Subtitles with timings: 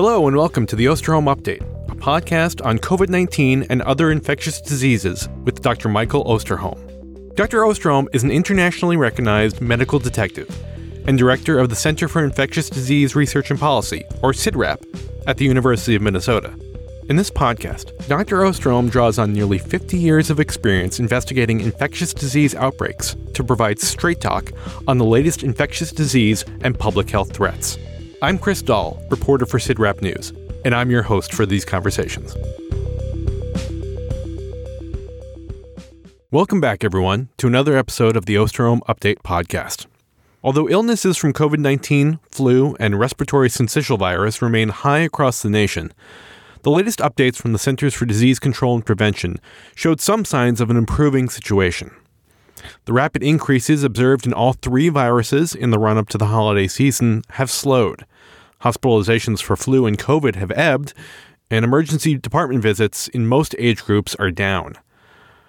[0.00, 4.60] Hello, and welcome to the Osterholm Update, a podcast on COVID 19 and other infectious
[4.60, 5.88] diseases with Dr.
[5.88, 7.34] Michael Osterholm.
[7.34, 7.62] Dr.
[7.62, 10.48] Osterholm is an internationally recognized medical detective
[11.08, 14.78] and director of the Center for Infectious Disease Research and Policy, or CIDRAP,
[15.26, 16.54] at the University of Minnesota.
[17.08, 18.42] In this podcast, Dr.
[18.42, 24.20] Osterholm draws on nearly 50 years of experience investigating infectious disease outbreaks to provide straight
[24.20, 24.52] talk
[24.86, 27.76] on the latest infectious disease and public health threats.
[28.20, 30.32] I'm Chris Dall, reporter for CIDRAP News,
[30.64, 32.36] and I'm your host for these conversations.
[36.32, 39.86] Welcome back, everyone, to another episode of the Osterholm Update podcast.
[40.42, 45.92] Although illnesses from COVID 19, flu, and respiratory syncytial virus remain high across the nation,
[46.62, 49.38] the latest updates from the Centers for Disease Control and Prevention
[49.76, 51.92] showed some signs of an improving situation.
[52.84, 56.66] The rapid increases observed in all three viruses in the run up to the holiday
[56.66, 58.04] season have slowed.
[58.62, 60.94] Hospitalizations for flu and COVID have ebbed,
[61.50, 64.74] and emergency department visits in most age groups are down.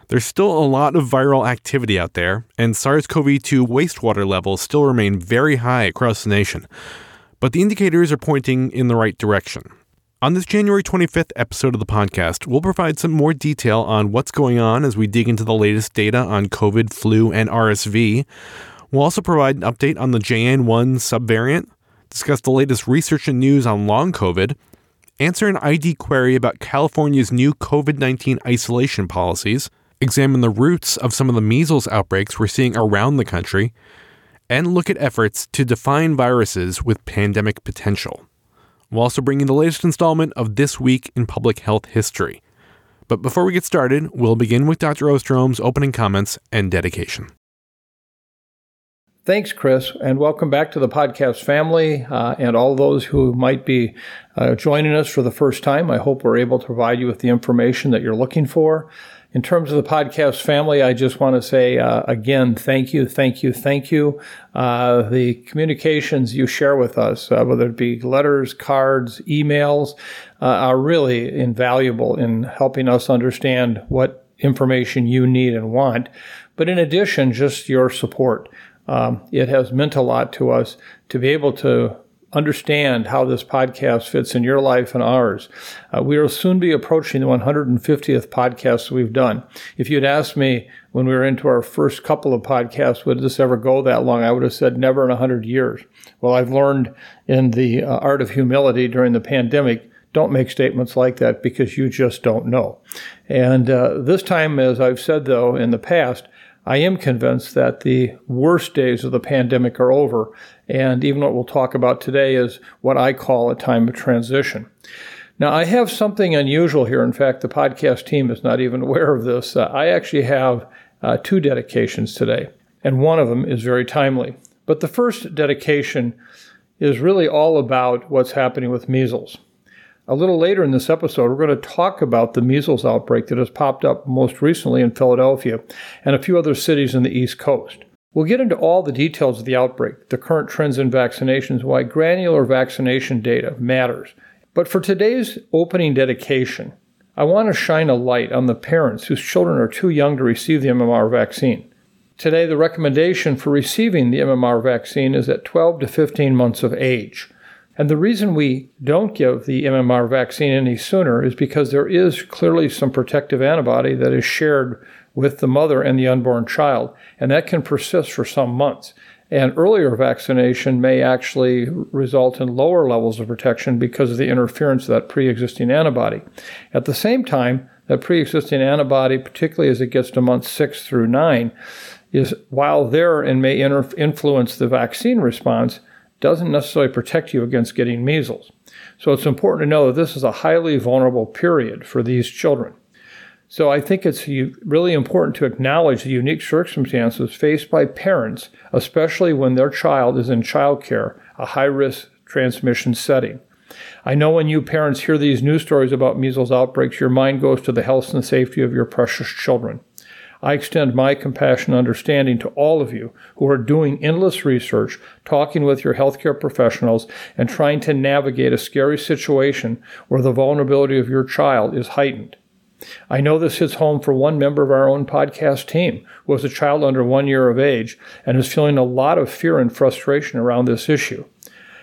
[0.09, 4.61] There's still a lot of viral activity out there, and SARS CoV 2 wastewater levels
[4.61, 6.67] still remain very high across the nation.
[7.39, 9.71] But the indicators are pointing in the right direction.
[10.21, 14.31] On this January 25th episode of the podcast, we'll provide some more detail on what's
[14.31, 18.25] going on as we dig into the latest data on COVID, flu, and RSV.
[18.91, 21.69] We'll also provide an update on the JN1 subvariant,
[22.09, 24.57] discuss the latest research and news on long COVID,
[25.21, 29.69] answer an ID query about California's new COVID 19 isolation policies,
[30.01, 33.73] examine the roots of some of the measles outbreaks we're seeing around the country,
[34.49, 38.28] and look at efforts to define viruses with pandemic potential.
[38.91, 42.41] We'll also bring you the latest installment of This Week in Public Health History.
[43.07, 45.05] But before we get started, we'll begin with Dr.
[45.05, 47.27] Osterholm's opening comments and dedication.
[49.25, 53.63] Thanks, Chris, and welcome back to the podcast family uh, and all those who might
[53.63, 53.93] be
[54.35, 55.91] uh, joining us for the first time.
[55.91, 58.89] I hope we're able to provide you with the information that you're looking for.
[59.31, 63.07] In terms of the podcast family, I just want to say uh, again, thank you,
[63.07, 64.19] thank you, thank you.
[64.55, 69.91] Uh, the communications you share with us, uh, whether it be letters, cards, emails,
[70.41, 76.09] uh, are really invaluable in helping us understand what information you need and want.
[76.55, 78.49] But in addition, just your support.
[78.87, 80.75] Um, it has meant a lot to us
[81.09, 81.95] to be able to
[82.31, 85.49] understand how this podcast fits in your life and ours.
[85.95, 89.43] Uh, we will soon be approaching the 150th podcast we've done.
[89.77, 93.39] If you'd asked me when we were into our first couple of podcasts, would this
[93.39, 94.23] ever go that long?
[94.23, 95.81] I would have said never in 100 years.
[96.21, 96.93] Well, I've learned
[97.27, 101.77] in the uh, art of humility during the pandemic don't make statements like that because
[101.77, 102.79] you just don't know.
[103.27, 106.27] And uh, this time, as I've said though in the past,
[106.65, 110.31] I am convinced that the worst days of the pandemic are over.
[110.69, 114.69] And even what we'll talk about today is what I call a time of transition.
[115.39, 117.03] Now, I have something unusual here.
[117.03, 119.55] In fact, the podcast team is not even aware of this.
[119.55, 120.67] Uh, I actually have
[121.01, 122.49] uh, two dedications today,
[122.83, 124.35] and one of them is very timely.
[124.65, 126.13] But the first dedication
[126.79, 129.37] is really all about what's happening with measles.
[130.07, 133.37] A little later in this episode, we're going to talk about the measles outbreak that
[133.37, 135.59] has popped up most recently in Philadelphia
[136.03, 137.85] and a few other cities in the East Coast.
[138.13, 141.83] We'll get into all the details of the outbreak, the current trends in vaccinations, why
[141.83, 144.15] granular vaccination data matters.
[144.55, 146.73] But for today's opening dedication,
[147.15, 150.23] I want to shine a light on the parents whose children are too young to
[150.23, 151.71] receive the MMR vaccine.
[152.17, 156.73] Today, the recommendation for receiving the MMR vaccine is at 12 to 15 months of
[156.73, 157.29] age.
[157.77, 162.23] And the reason we don't give the MMR vaccine any sooner is because there is
[162.23, 164.85] clearly some protective antibody that is shared
[165.19, 168.93] with the mother and the unborn child, and that can persist for some months.
[169.29, 174.83] And earlier vaccination may actually result in lower levels of protection because of the interference
[174.83, 176.21] of that pre existing antibody.
[176.73, 180.87] At the same time, that pre existing antibody, particularly as it gets to months six
[180.87, 181.51] through nine,
[182.13, 185.81] is while there and may inter- influence the vaccine response,
[186.21, 188.53] doesn't necessarily protect you against getting measles.
[188.97, 192.73] So it's important to know that this is a highly vulnerable period for these children.
[193.51, 199.33] So I think it's really important to acknowledge the unique circumstances faced by parents, especially
[199.33, 203.39] when their child is in childcare, a high risk transmission setting.
[204.05, 207.59] I know when you parents hear these news stories about measles outbreaks, your mind goes
[207.61, 209.79] to the health and safety of your precious children.
[210.43, 214.99] I extend my compassion and understanding to all of you who are doing endless research,
[215.25, 220.99] talking with your healthcare professionals, and trying to navigate a scary situation where the vulnerability
[220.99, 222.35] of your child is heightened.
[223.09, 226.43] I know this hits home for one member of our own podcast team who has
[226.43, 229.75] a child under one year of age and is feeling a lot of fear and
[229.75, 231.25] frustration around this issue.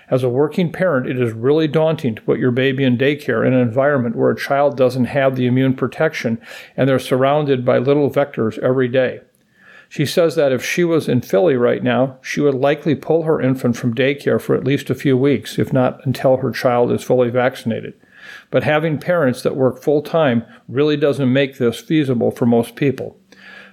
[0.09, 3.53] As a working parent, it is really daunting to put your baby in daycare in
[3.53, 6.41] an environment where a child doesn't have the immune protection
[6.77, 9.21] and they're surrounded by little vectors every day.
[9.89, 13.41] She says that if she was in Philly right now, she would likely pull her
[13.41, 17.03] infant from daycare for at least a few weeks, if not until her child is
[17.03, 17.95] fully vaccinated.
[18.51, 23.19] But having parents that work full time really doesn't make this feasible for most people.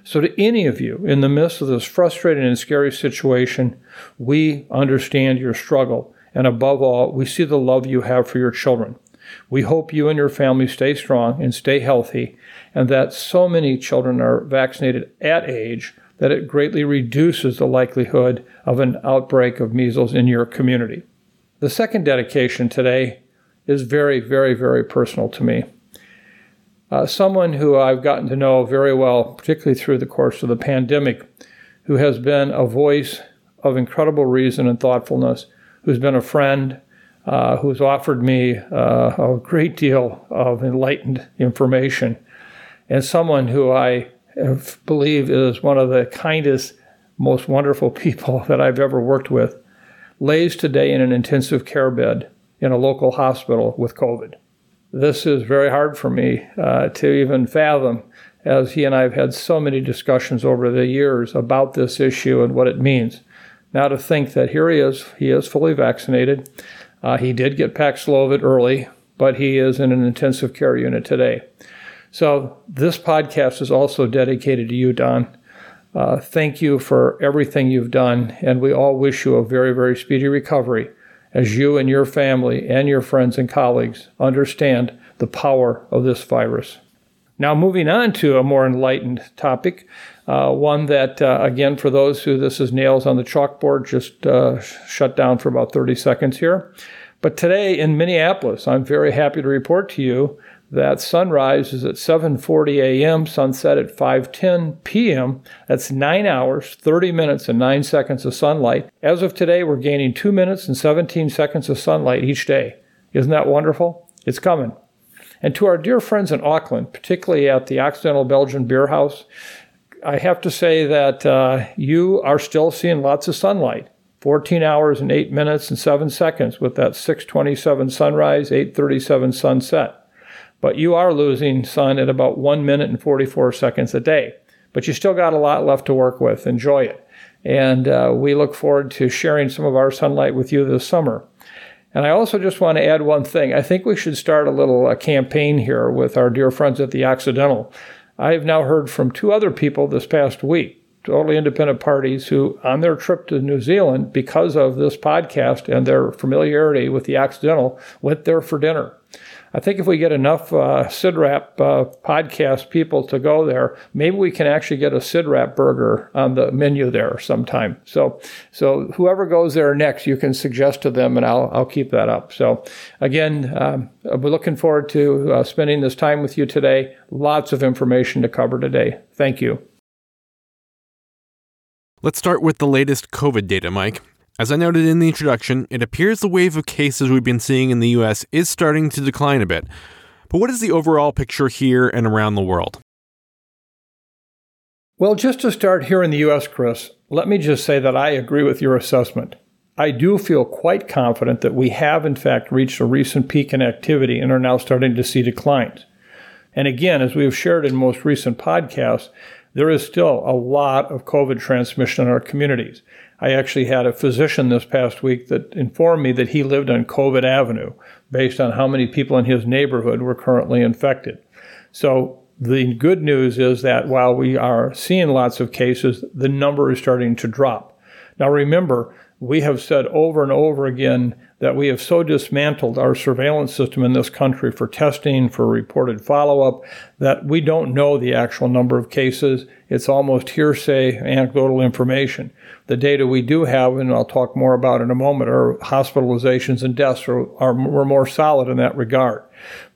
[0.03, 3.79] So, to any of you in the midst of this frustrating and scary situation,
[4.17, 6.13] we understand your struggle.
[6.35, 8.97] And above all, we see the love you have for your children.
[9.49, 12.37] We hope you and your family stay strong and stay healthy,
[12.75, 18.45] and that so many children are vaccinated at age that it greatly reduces the likelihood
[18.65, 21.03] of an outbreak of measles in your community.
[21.59, 23.22] The second dedication today
[23.68, 25.63] is very, very, very personal to me.
[26.92, 30.56] Uh, someone who I've gotten to know very well, particularly through the course of the
[30.56, 31.27] pandemic,
[31.83, 33.19] who has been a voice
[33.63, 35.48] of incredible reason and thoughtfulness,
[35.83, 36.80] who's been a friend,
[37.25, 42.18] uh, who's offered me uh, a great deal of enlightened information,
[42.89, 44.09] and someone who I
[44.86, 46.74] believe is one of the kindest,
[47.18, 49.56] most wonderful people that I've ever worked with,
[50.19, 52.30] lays today in an intensive care bed
[52.63, 54.36] in a local hospital with COVID.
[54.94, 58.04] This is very hard for me uh, to even fathom,
[58.45, 62.42] as he and I have had so many discussions over the years about this issue
[62.42, 63.19] and what it means.
[63.74, 66.50] Now, to think that here he is, he is fully vaccinated.
[67.01, 68.88] Uh, he did get Paxlovid early,
[69.18, 71.42] but he is in an intensive care unit today.
[72.12, 75.27] So, this podcast is also dedicated to you, Don.
[75.94, 79.98] Uh, thank you for everything you've done, and we all wish you a very, very
[79.98, 80.89] speedy recovery
[81.33, 86.24] as you and your family and your friends and colleagues understand the power of this
[86.24, 86.77] virus.
[87.39, 89.88] Now, moving on to a more enlightened topic,
[90.27, 94.25] uh, one that, uh, again, for those who this is nails on the chalkboard, just
[94.25, 96.74] uh, shut down for about 30 seconds here.
[97.21, 100.38] But today in Minneapolis, I'm very happy to report to you
[100.73, 105.41] that sunrise is at 7:40 a.m., sunset at 5:10 p.m.
[105.67, 108.89] That's 9 hours, 30 minutes and 9 seconds of sunlight.
[109.03, 112.75] As of today, we're gaining 2 minutes and 17 seconds of sunlight each day.
[113.13, 114.09] Isn't that wonderful?
[114.25, 114.71] It's coming.
[115.43, 119.25] And to our dear friends in Auckland, particularly at the Occidental Belgian Beer House,
[120.03, 123.89] I have to say that uh, you are still seeing lots of sunlight.
[124.21, 130.02] 14 hours and 8 minutes and 7 seconds with that 627 sunrise, 837 sunset
[130.63, 134.33] but you are losing sun at about 1 minute and 44 seconds a day.
[134.71, 136.48] But you still got a lot left to work with.
[136.48, 137.06] Enjoy it.
[137.44, 141.27] And uh, we look forward to sharing some of our sunlight with you this summer.
[141.94, 143.54] And I also just want to add one thing.
[143.54, 146.92] I think we should start a little uh, campaign here with our dear friends at
[146.92, 147.69] the Occidental.
[148.18, 152.57] I have now heard from two other people this past week, totally independent parties, who,
[152.63, 157.18] on their trip to New Zealand, because of this podcast and their familiarity with the
[157.18, 158.95] Occidental, went there for dinner.
[159.53, 164.15] I think if we get enough uh, CIDRAP uh, podcast people to go there, maybe
[164.15, 167.77] we can actually get a CIDRAP burger on the menu there sometime.
[167.85, 168.19] So,
[168.51, 172.09] so whoever goes there next, you can suggest to them, and I'll I'll keep that
[172.09, 172.33] up.
[172.33, 172.63] So,
[173.00, 176.95] again, um, we're looking forward to uh, spending this time with you today.
[177.11, 178.99] Lots of information to cover today.
[179.13, 179.61] Thank you.
[182.01, 184.01] Let's start with the latest COVID data, Mike.
[184.40, 187.69] As I noted in the introduction, it appears the wave of cases we've been seeing
[187.69, 189.68] in the US is starting to decline a bit.
[190.28, 192.80] But what is the overall picture here and around the world?
[194.97, 198.09] Well, just to start here in the US, Chris, let me just say that I
[198.09, 199.35] agree with your assessment.
[199.78, 203.61] I do feel quite confident that we have, in fact, reached a recent peak in
[203.61, 205.85] activity and are now starting to see declines.
[206.56, 209.09] And again, as we have shared in most recent podcasts,
[209.54, 212.81] there is still a lot of COVID transmission in our communities.
[213.23, 216.83] I actually had a physician this past week that informed me that he lived on
[216.83, 217.71] COVID Avenue
[218.11, 221.19] based on how many people in his neighborhood were currently infected.
[221.71, 226.69] So the good news is that while we are seeing lots of cases, the number
[226.69, 227.80] is starting to drop.
[228.19, 232.95] Now remember, we have said over and over again that we have so dismantled our
[232.95, 236.62] surveillance system in this country for testing, for reported follow up,
[237.00, 239.45] that we don't know the actual number of cases.
[239.68, 242.31] It's almost hearsay, anecdotal information.
[242.68, 246.64] The data we do have, and I'll talk more about in a moment, are hospitalizations
[246.64, 249.23] and deaths are, are we're more solid in that regard.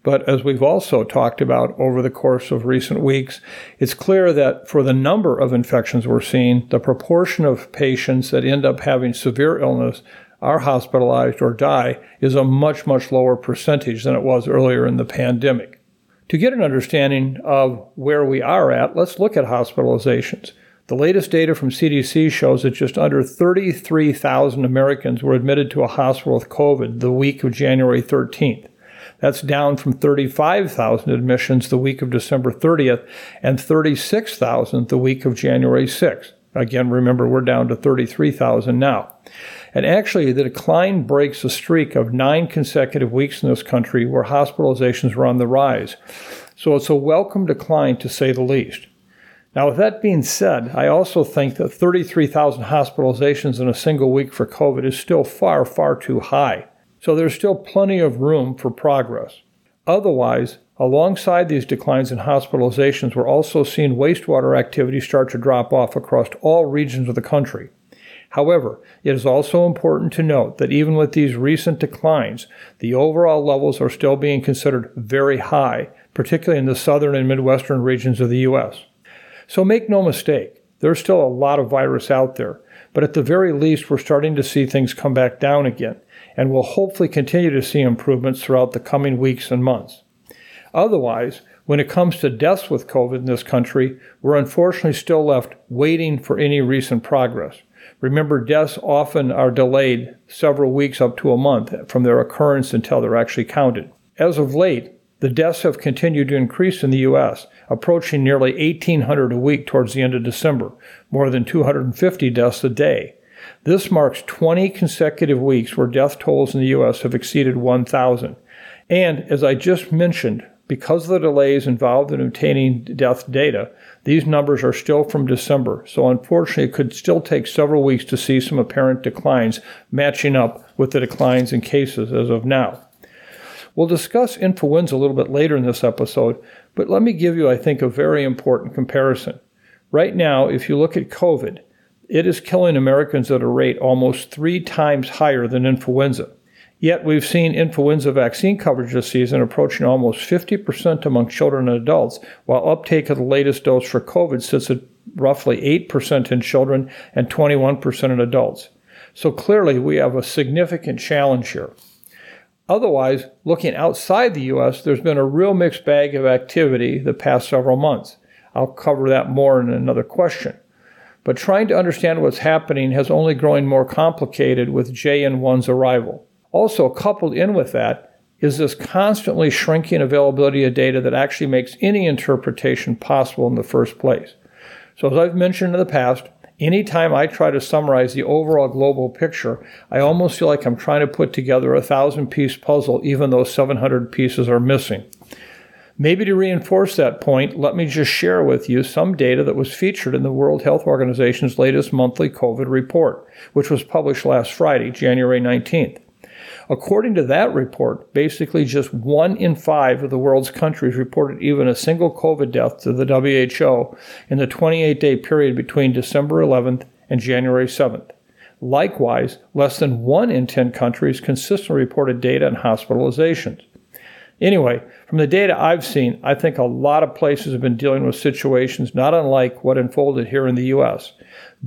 [0.04, 3.42] But as we've also talked about over the course of recent weeks,
[3.78, 8.46] it's clear that for the number of infections we're seeing, the proportion of patients that
[8.46, 10.02] end up having severe illness
[10.42, 14.98] are hospitalized or die is a much, much lower percentage than it was earlier in
[14.98, 15.82] the pandemic.
[16.30, 20.52] To get an understanding of where we are at, let's look at hospitalizations.
[20.88, 25.88] The latest data from CDC shows that just under 33,000 Americans were admitted to a
[25.88, 28.68] hospital with COVID the week of January 13th.
[29.20, 33.08] That's down from 35,000 admissions the week of December 30th
[33.42, 36.34] and 36,000 the week of January 6th.
[36.56, 39.14] Again, remember, we're down to 33,000 now.
[39.78, 44.24] And actually, the decline breaks a streak of nine consecutive weeks in this country where
[44.24, 45.98] hospitalizations were on the rise.
[46.56, 48.88] So it's a welcome decline to say the least.
[49.56, 54.34] Now, with that being said, I also think that 33,000 hospitalizations in a single week
[54.34, 56.66] for COVID is still far, far too high.
[57.00, 59.44] So there's still plenty of room for progress.
[59.86, 65.96] Otherwise, alongside these declines in hospitalizations, we're also seeing wastewater activity start to drop off
[65.96, 67.70] across all regions of the country.
[68.32, 72.48] However, it is also important to note that even with these recent declines,
[72.80, 77.82] the overall levels are still being considered very high, particularly in the southern and midwestern
[77.82, 78.86] regions of the U.S.
[79.48, 82.60] So make no mistake, there's still a lot of virus out there,
[82.94, 86.00] but at the very least, we're starting to see things come back down again,
[86.36, 90.04] and we'll hopefully continue to see improvements throughout the coming weeks and months.
[90.74, 95.54] Otherwise, when it comes to deaths with COVID in this country, we're unfortunately still left
[95.70, 97.62] waiting for any recent progress.
[98.00, 103.02] Remember, deaths often are delayed several weeks up to a month from their occurrence until
[103.02, 103.92] they're actually counted.
[104.20, 109.34] As of late, the deaths have continued to increase in the U.S., approaching nearly 1,800
[109.34, 110.72] a week towards the end of December,
[111.10, 113.16] more than 250 deaths a day.
[113.64, 117.02] This marks 20 consecutive weeks where death tolls in the U.S.
[117.02, 118.36] have exceeded 1,000.
[118.90, 123.72] And as I just mentioned, because of the delays involved in obtaining death data,
[124.04, 128.18] these numbers are still from December, so unfortunately, it could still take several weeks to
[128.18, 132.82] see some apparent declines matching up with the declines in cases as of now.
[133.76, 136.42] We'll discuss influenza a little bit later in this episode,
[136.76, 139.40] but let me give you, I think, a very important comparison.
[139.92, 141.60] Right now, if you look at COVID,
[142.10, 146.30] it is killing Americans at a rate almost three times higher than influenza.
[146.80, 152.20] Yet we've seen influenza vaccine coverage this season approaching almost 50% among children and adults,
[152.46, 154.82] while uptake of the latest dose for COVID sits at
[155.16, 158.70] roughly 8% in children and 21% in adults.
[159.16, 161.74] So clearly, we have a significant challenge here.
[162.70, 167.50] Otherwise, looking outside the U.S., there's been a real mixed bag of activity the past
[167.50, 168.18] several months.
[168.54, 170.56] I'll cover that more in another question.
[171.24, 176.27] But trying to understand what's happening has only grown more complicated with JN1's arrival.
[176.58, 181.78] Also, coupled in with that is this constantly shrinking availability of data that actually makes
[181.82, 184.34] any interpretation possible in the first place.
[184.98, 189.12] So, as I've mentioned in the past, Anytime I try to summarize the overall global
[189.12, 193.30] picture, I almost feel like I'm trying to put together a thousand piece puzzle, even
[193.30, 195.04] though 700 pieces are missing.
[196.00, 199.72] Maybe to reinforce that point, let me just share with you some data that was
[199.72, 204.90] featured in the World Health Organization's latest monthly COVID report, which was published last Friday,
[204.90, 206.00] January 19th.
[206.70, 211.68] According to that report, basically just one in five of the world's countries reported even
[211.68, 213.98] a single COVID death to the WHO
[214.30, 218.10] in the 28 day period between December 11th and January 7th.
[218.60, 223.62] Likewise, less than one in 10 countries consistently reported data on hospitalizations.
[224.40, 228.06] Anyway, from the data I've seen, I think a lot of places have been dealing
[228.06, 231.14] with situations not unlike what unfolded here in the U.S.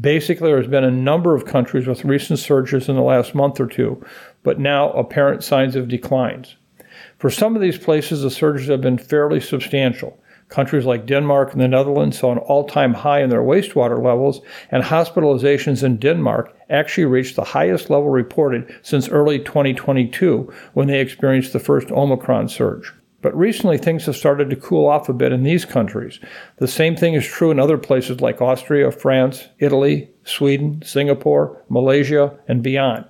[0.01, 3.67] Basically, there's been a number of countries with recent surges in the last month or
[3.67, 4.05] two
[4.43, 6.57] but now apparent signs of declines.
[7.19, 10.19] For some of these places, the surges have been fairly substantial.
[10.51, 14.41] Countries like Denmark and the Netherlands saw an all time high in their wastewater levels,
[14.71, 21.01] and hospitalizations in Denmark actually reached the highest level reported since early 2022 when they
[21.01, 22.93] experienced the first Omicron surge.
[23.23, 26.19] But recently, things have started to cool off a bit in these countries.
[26.57, 32.39] The same thing is true in other places like Austria, France, Italy, Sweden, Singapore, Malaysia,
[32.49, 33.05] and beyond.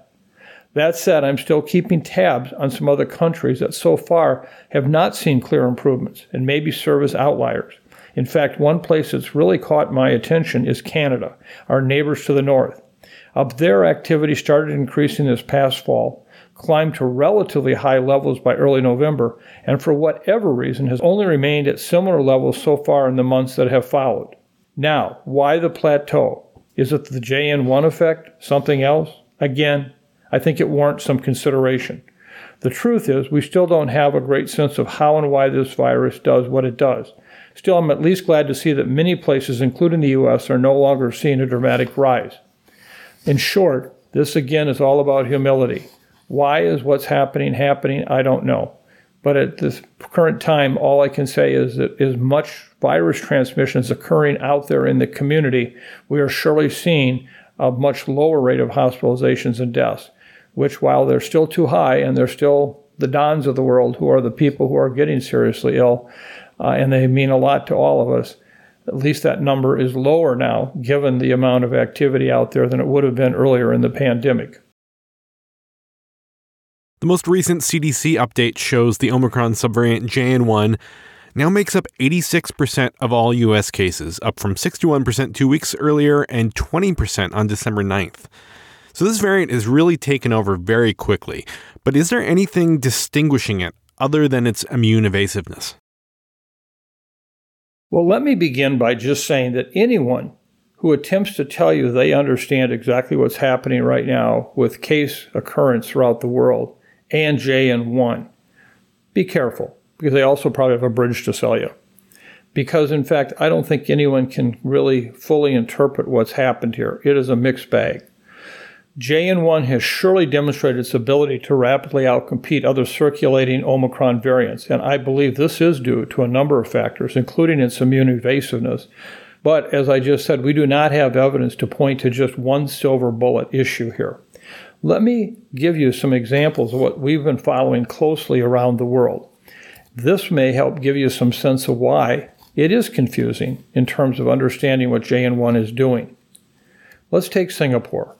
[0.74, 5.16] That said, I'm still keeping tabs on some other countries that so far have not
[5.16, 7.74] seen clear improvements and maybe serve as outliers.
[8.14, 11.36] In fact, one place that's really caught my attention is Canada,
[11.68, 12.82] our neighbors to the north.
[13.34, 18.80] Up there, activity started increasing this past fall, climbed to relatively high levels by early
[18.80, 23.24] November, and for whatever reason has only remained at similar levels so far in the
[23.24, 24.36] months that have followed.
[24.76, 26.46] Now, why the plateau?
[26.76, 28.42] Is it the JN1 effect?
[28.42, 29.10] Something else?
[29.40, 29.92] Again,
[30.32, 32.02] I think it warrants some consideration.
[32.60, 35.72] The truth is, we still don't have a great sense of how and why this
[35.74, 37.12] virus does what it does.
[37.54, 40.78] Still, I'm at least glad to see that many places, including the U.S., are no
[40.78, 42.38] longer seeing a dramatic rise.
[43.24, 45.86] In short, this again is all about humility.
[46.28, 48.06] Why is what's happening happening?
[48.08, 48.76] I don't know.
[49.22, 53.80] But at this current time, all I can say is that as much virus transmission
[53.80, 55.76] is occurring out there in the community,
[56.08, 60.10] we are surely seeing a much lower rate of hospitalizations and deaths,
[60.54, 64.08] which, while they're still too high and they're still the dons of the world who
[64.08, 66.10] are the people who are getting seriously ill,
[66.60, 68.36] uh, and they mean a lot to all of us,
[68.86, 72.80] at least that number is lower now, given the amount of activity out there than
[72.80, 74.60] it would have been earlier in the pandemic.
[77.00, 80.78] The most recent CDC update shows the Omicron subvariant JN1
[81.34, 86.54] now makes up 86% of all US cases, up from 61% two weeks earlier and
[86.54, 88.26] 20% on December 9th.
[88.92, 91.46] So this variant is really taken over very quickly.
[91.84, 95.76] But is there anything distinguishing it other than its immune evasiveness?
[97.90, 100.32] Well, let me begin by just saying that anyone
[100.76, 105.88] who attempts to tell you they understand exactly what's happening right now with case occurrence
[105.88, 106.76] throughout the world
[107.10, 108.28] and JN1,
[109.12, 111.70] be careful because they also probably have a bridge to sell you.
[112.54, 117.00] Because, in fact, I don't think anyone can really fully interpret what's happened here.
[117.04, 118.02] It is a mixed bag.
[119.00, 124.98] JN1 has surely demonstrated its ability to rapidly outcompete other circulating Omicron variants, and I
[124.98, 128.88] believe this is due to a number of factors, including its immune evasiveness.
[129.42, 132.68] But as I just said, we do not have evidence to point to just one
[132.68, 134.20] silver bullet issue here.
[134.82, 139.30] Let me give you some examples of what we've been following closely around the world.
[139.96, 144.28] This may help give you some sense of why it is confusing in terms of
[144.28, 146.18] understanding what JN1 is doing.
[147.10, 148.14] Let's take Singapore.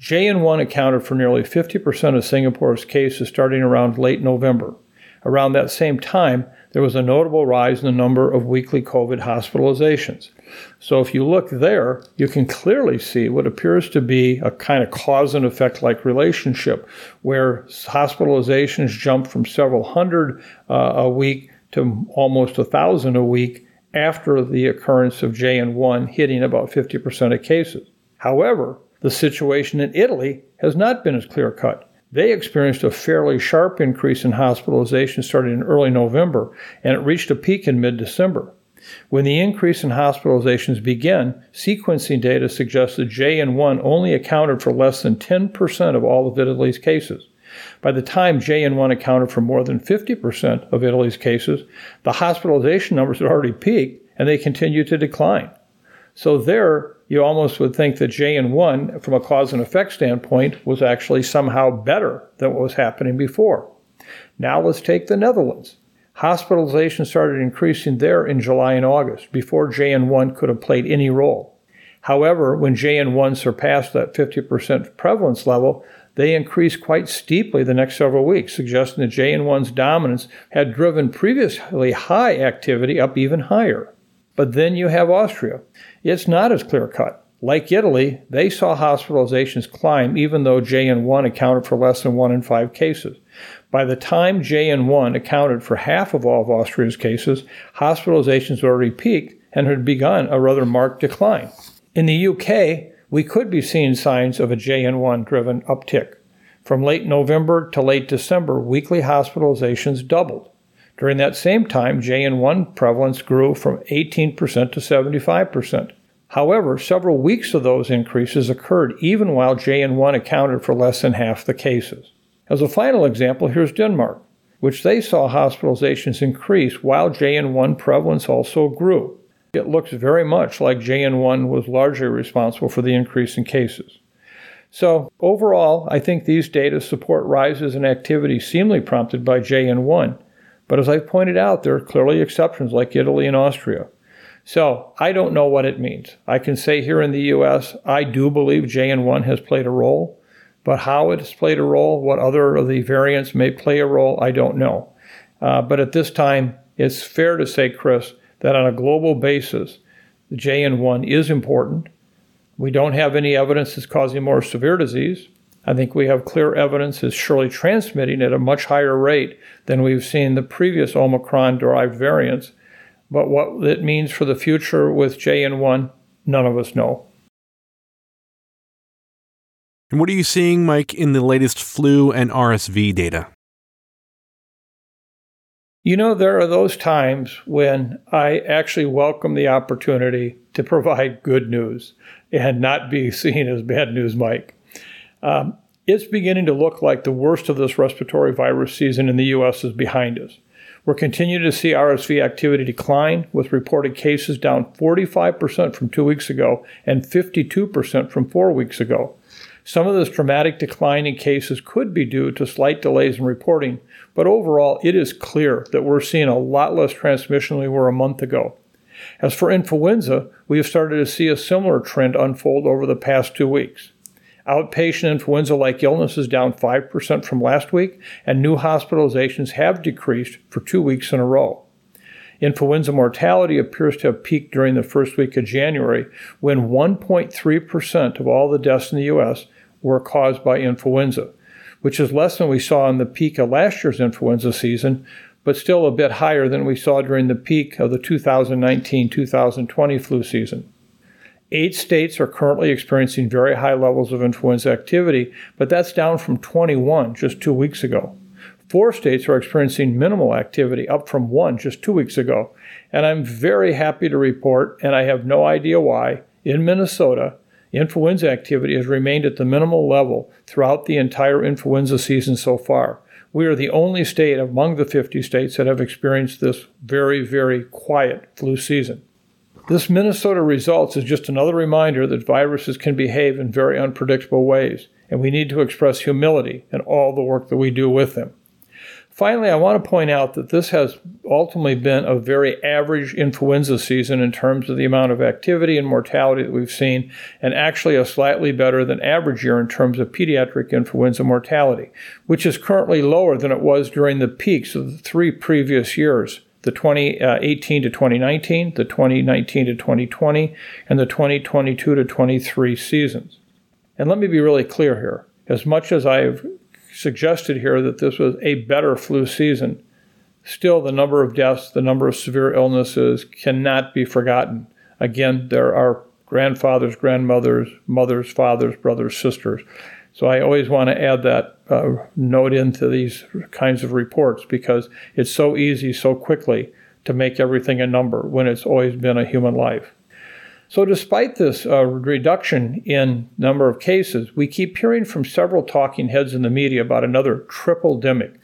[0.00, 4.74] JN1 accounted for nearly 50% of Singapore's cases starting around late November.
[5.24, 9.20] Around that same time, there was a notable rise in the number of weekly COVID
[9.20, 10.30] hospitalizations.
[10.78, 14.84] So if you look there, you can clearly see what appears to be a kind
[14.84, 16.88] of cause and effect like relationship
[17.22, 20.40] where hospitalizations jump from several hundred
[20.70, 26.44] uh, a week to almost a thousand a week after the occurrence of JN1 hitting
[26.44, 27.88] about 50% of cases.
[28.18, 31.90] However, the situation in Italy has not been as clear cut.
[32.10, 36.50] They experienced a fairly sharp increase in hospitalizations starting in early November,
[36.82, 38.52] and it reached a peak in mid December.
[39.08, 45.16] When the increase in hospitalizations began, sequencing data suggested JN1 only accounted for less than
[45.16, 47.26] 10% of all of Italy's cases.
[47.80, 51.62] By the time JN1 accounted for more than 50% of Italy's cases,
[52.04, 55.50] the hospitalization numbers had already peaked and they continued to decline.
[56.14, 60.82] So there, you almost would think that JN1, from a cause and effect standpoint, was
[60.82, 63.70] actually somehow better than what was happening before.
[64.38, 65.76] Now let's take the Netherlands.
[66.14, 71.58] Hospitalization started increasing there in July and August, before JN1 could have played any role.
[72.02, 78.24] However, when JN1 surpassed that 50% prevalence level, they increased quite steeply the next several
[78.24, 83.94] weeks, suggesting that JN1's dominance had driven previously high activity up even higher.
[84.38, 85.62] But then you have Austria.
[86.04, 87.26] It's not as clear cut.
[87.42, 92.42] Like Italy, they saw hospitalizations climb even though JN1 accounted for less than 1 in
[92.42, 93.16] 5 cases.
[93.72, 97.42] By the time JN1 accounted for half of all of Austria's cases,
[97.78, 101.50] hospitalizations already peaked and had begun a rather marked decline.
[101.96, 106.14] In the UK, we could be seeing signs of a JN1 driven uptick.
[106.62, 110.50] From late November to late December, weekly hospitalizations doubled.
[110.98, 114.36] During that same time, JN1 prevalence grew from 18%
[114.72, 115.92] to 75%.
[116.28, 121.44] However, several weeks of those increases occurred even while JN1 accounted for less than half
[121.44, 122.12] the cases.
[122.50, 124.20] As a final example, here's Denmark,
[124.58, 129.18] which they saw hospitalizations increase while JN1 prevalence also grew.
[129.54, 133.98] It looks very much like JN1 was largely responsible for the increase in cases.
[134.70, 140.18] So, overall, I think these data support rises in activity seemingly prompted by JN1
[140.68, 143.88] but as I pointed out, there are clearly exceptions like Italy and Austria.
[144.44, 146.16] So I don't know what it means.
[146.26, 150.20] I can say here in the US, I do believe JN1 has played a role,
[150.64, 153.86] but how it has played a role, what other of the variants may play a
[153.86, 154.92] role, I don't know.
[155.40, 159.78] Uh, but at this time, it's fair to say, Chris, that on a global basis,
[160.30, 161.88] the JN1 is important.
[162.56, 165.28] We don't have any evidence it's causing more severe disease.
[165.64, 169.82] I think we have clear evidence is surely transmitting at a much higher rate than
[169.82, 172.52] we've seen the previous Omicron derived variants.
[173.10, 175.90] But what it means for the future with JN1,
[176.26, 177.06] none of us know.
[179.90, 183.28] And what are you seeing, Mike, in the latest flu and RSV data?
[185.82, 191.48] You know, there are those times when I actually welcome the opportunity to provide good
[191.48, 191.94] news
[192.30, 194.54] and not be seen as bad news, Mike.
[195.22, 199.32] Um, It's beginning to look like the worst of this respiratory virus season in the
[199.36, 199.64] U.S.
[199.64, 200.38] is behind us.
[200.84, 206.30] We're continuing to see RSV activity decline, with reported cases down 45% from two weeks
[206.30, 209.14] ago and 52% from four weeks ago.
[209.64, 213.80] Some of this dramatic decline in cases could be due to slight delays in reporting,
[214.14, 217.88] but overall, it is clear that we're seeing a lot less transmission than we were
[217.88, 218.56] a month ago.
[219.20, 223.36] As for influenza, we have started to see a similar trend unfold over the past
[223.36, 223.92] two weeks.
[224.48, 230.38] Outpatient influenza like illness is down 5% from last week, and new hospitalizations have decreased
[230.48, 231.64] for two weeks in a row.
[232.40, 236.06] Influenza mortality appears to have peaked during the first week of January,
[236.40, 239.46] when 1.3% of all the deaths in the U.S.
[239.82, 241.30] were caused by influenza,
[241.82, 245.04] which is less than we saw in the peak of last year's influenza season,
[245.44, 249.98] but still a bit higher than we saw during the peak of the 2019 2020
[249.98, 250.72] flu season.
[251.50, 256.36] Eight states are currently experiencing very high levels of influenza activity, but that's down from
[256.38, 258.14] 21 just two weeks ago.
[258.68, 262.50] Four states are experiencing minimal activity, up from one just two weeks ago.
[262.92, 267.36] And I'm very happy to report, and I have no idea why, in Minnesota,
[267.72, 273.00] influenza activity has remained at the minimal level throughout the entire influenza season so far.
[273.32, 277.64] We are the only state among the 50 states that have experienced this very, very
[277.64, 279.02] quiet flu season.
[279.68, 284.88] This Minnesota results is just another reminder that viruses can behave in very unpredictable ways,
[285.10, 288.32] and we need to express humility in all the work that we do with them.
[289.10, 290.96] Finally, I want to point out that this has
[291.30, 295.86] ultimately been a very average influenza season in terms of the amount of activity and
[295.86, 300.12] mortality that we've seen, and actually a slightly better than average year in terms of
[300.12, 301.90] pediatric influenza mortality,
[302.24, 306.40] which is currently lower than it was during the peaks of the three previous years
[306.62, 310.54] the 2018 uh, to 2019, the 2019 to 2020,
[310.88, 313.38] and the 2022 to 23 seasons.
[313.96, 315.26] And let me be really clear here.
[315.46, 316.44] As much as I've
[316.92, 319.82] suggested here that this was a better flu season,
[320.44, 324.66] still the number of deaths, the number of severe illnesses cannot be forgotten.
[325.00, 329.62] Again, there are grandfathers, grandmothers, mothers, fathers, brothers, sisters.
[330.12, 334.88] So I always want to add that uh, note into these kinds of reports because
[335.14, 336.72] it's so easy so quickly
[337.04, 339.92] to make everything a number when it's always been a human life.
[340.70, 346.10] So, despite this uh, reduction in number of cases, we keep hearing from several talking
[346.10, 348.36] heads in the media about another triple demic.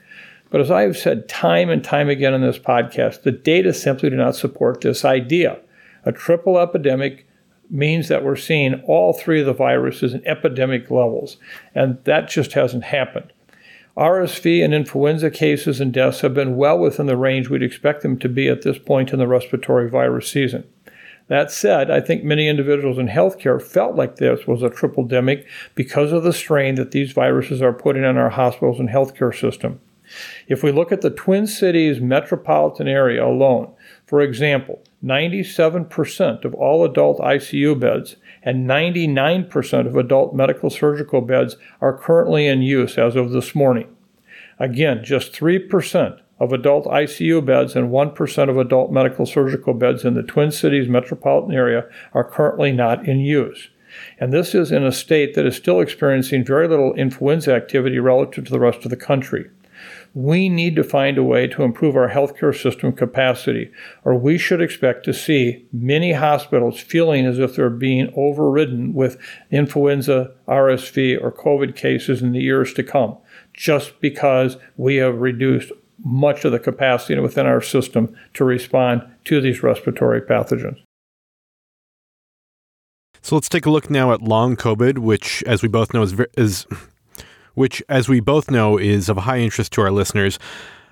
[0.48, 4.08] But as I have said time and time again in this podcast, the data simply
[4.08, 5.58] do not support this idea.
[6.04, 7.26] A triple epidemic
[7.70, 11.37] means that we're seeing all three of the viruses in epidemic levels,
[11.74, 13.33] and that just hasn't happened.
[13.96, 18.18] RSV and influenza cases and deaths have been well within the range we'd expect them
[18.18, 20.64] to be at this point in the respiratory virus season.
[21.29, 25.46] That said, I think many individuals in healthcare felt like this was a triple demic
[25.74, 29.81] because of the strain that these viruses are putting on our hospitals and healthcare system.
[30.48, 33.72] If we look at the Twin Cities metropolitan area alone,
[34.07, 41.57] for example, 97% of all adult ICU beds and 99% of adult medical surgical beds
[41.81, 43.95] are currently in use as of this morning.
[44.59, 50.14] Again, just 3% of adult ICU beds and 1% of adult medical surgical beds in
[50.14, 53.69] the Twin Cities metropolitan area are currently not in use.
[54.19, 58.45] And this is in a state that is still experiencing very little influenza activity relative
[58.47, 59.51] to the rest of the country.
[60.14, 63.72] We need to find a way to improve our healthcare system capacity,
[64.05, 69.18] or we should expect to see many hospitals feeling as if they're being overridden with
[69.50, 73.18] influenza, RSV, or COVID cases in the years to come,
[73.53, 75.72] just because we have reduced
[76.05, 80.81] much of the capacity within our system to respond to these respiratory pathogens.
[83.22, 86.14] So let's take a look now at long COVID, which, as we both know, is,
[86.37, 86.66] is
[87.55, 90.38] which, as we both know, is of high interest to our listeners.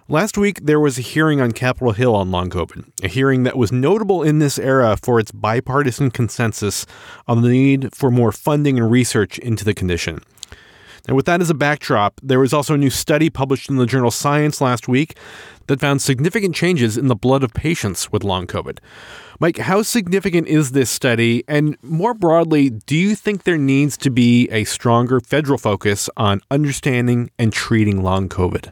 [0.08, 3.56] Last week, there was a hearing on Capitol Hill on long COVID, a hearing that
[3.56, 6.86] was notable in this era for its bipartisan consensus
[7.28, 10.20] on the need for more funding and research into the condition.
[11.08, 13.86] Now, with that as a backdrop, there was also a new study published in the
[13.86, 15.16] journal Science last week
[15.66, 18.78] that found significant changes in the blood of patients with long COVID.
[19.40, 21.42] Mike, how significant is this study?
[21.48, 26.40] And more broadly, do you think there needs to be a stronger federal focus on
[26.50, 28.70] understanding and treating long COVID?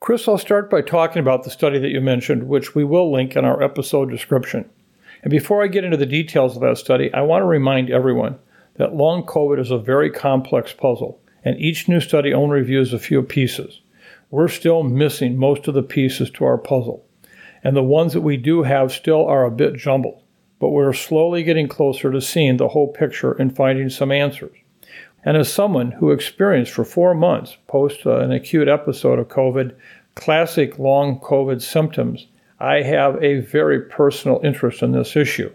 [0.00, 3.36] Chris, I'll start by talking about the study that you mentioned, which we will link
[3.36, 4.68] in our episode description.
[5.22, 8.38] And before I get into the details of that study, I want to remind everyone
[8.80, 12.98] that long COVID is a very complex puzzle, and each new study only reviews a
[12.98, 13.82] few pieces.
[14.30, 17.04] We're still missing most of the pieces to our puzzle,
[17.62, 20.22] and the ones that we do have still are a bit jumbled,
[20.58, 24.56] but we're slowly getting closer to seeing the whole picture and finding some answers.
[25.26, 29.74] And as someone who experienced for four months post uh, an acute episode of COVID,
[30.14, 35.52] classic long COVID symptoms, I have a very personal interest in this issue.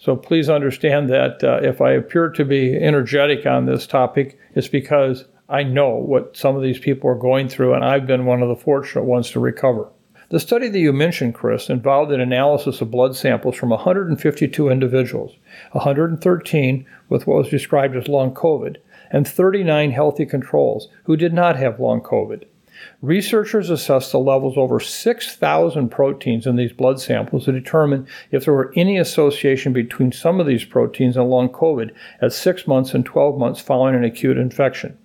[0.00, 4.66] So please understand that uh, if I appear to be energetic on this topic, it's
[4.66, 8.40] because I know what some of these people are going through, and I've been one
[8.40, 9.90] of the fortunate ones to recover.
[10.30, 15.36] The study that you mentioned, Chris, involved an analysis of blood samples from 152 individuals,
[15.72, 18.76] 113 with what was described as long COVID,
[19.10, 22.44] and 39 healthy controls who did not have long COVID.
[23.02, 28.44] Researchers assessed the levels of over 6,000 proteins in these blood samples to determine if
[28.44, 31.90] there were any association between some of these proteins and long COVID
[32.20, 34.96] at 6 months and 12 months following an acute infection.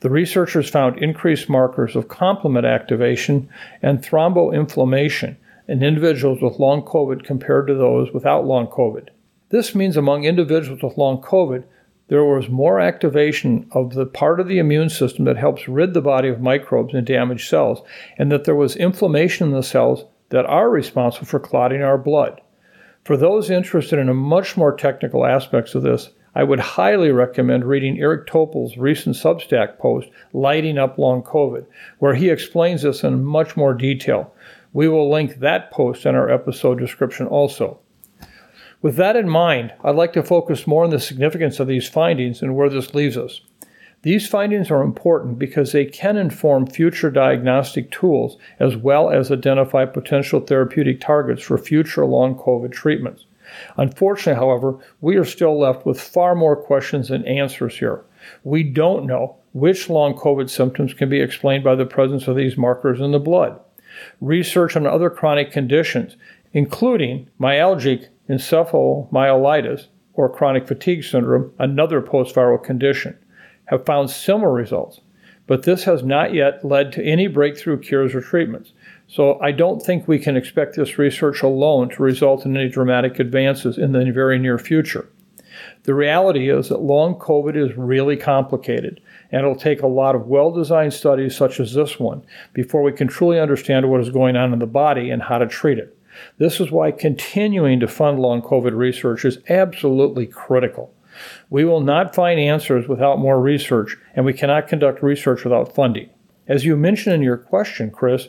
[0.00, 3.48] The researchers found increased markers of complement activation
[3.80, 5.36] and thromboinflammation
[5.68, 9.08] in individuals with long COVID compared to those without long COVID.
[9.48, 11.64] This means among individuals with long COVID,
[12.08, 16.02] there was more activation of the part of the immune system that helps rid the
[16.02, 17.82] body of microbes and damaged cells,
[18.18, 22.40] and that there was inflammation in the cells that are responsible for clotting our blood.
[23.04, 27.98] For those interested in much more technical aspects of this, I would highly recommend reading
[28.00, 31.66] Eric Topol's recent Substack post, Lighting Up Long COVID,
[31.98, 34.32] where he explains this in much more detail.
[34.72, 37.80] We will link that post in our episode description also.
[38.82, 42.42] With that in mind, I'd like to focus more on the significance of these findings
[42.42, 43.40] and where this leaves us.
[44.02, 49.84] These findings are important because they can inform future diagnostic tools as well as identify
[49.84, 53.26] potential therapeutic targets for future long COVID treatments.
[53.76, 58.02] Unfortunately, however, we are still left with far more questions than answers here.
[58.42, 62.56] We don't know which long COVID symptoms can be explained by the presence of these
[62.56, 63.60] markers in the blood.
[64.20, 66.16] Research on other chronic conditions,
[66.52, 73.18] including myalgic encephalomyelitis or chronic fatigue syndrome, another post-viral condition,
[73.66, 75.00] have found similar results,
[75.46, 78.72] but this has not yet led to any breakthrough cures or treatments.
[79.06, 83.18] So I don't think we can expect this research alone to result in any dramatic
[83.18, 85.08] advances in the very near future.
[85.84, 90.26] The reality is that long COVID is really complicated, and it'll take a lot of
[90.26, 94.36] well designed studies such as this one before we can truly understand what is going
[94.36, 95.96] on in the body and how to treat it.
[96.38, 100.94] This is why continuing to fund long COVID research is absolutely critical.
[101.50, 106.10] We will not find answers without more research, and we cannot conduct research without funding.
[106.48, 108.28] As you mentioned in your question, Chris,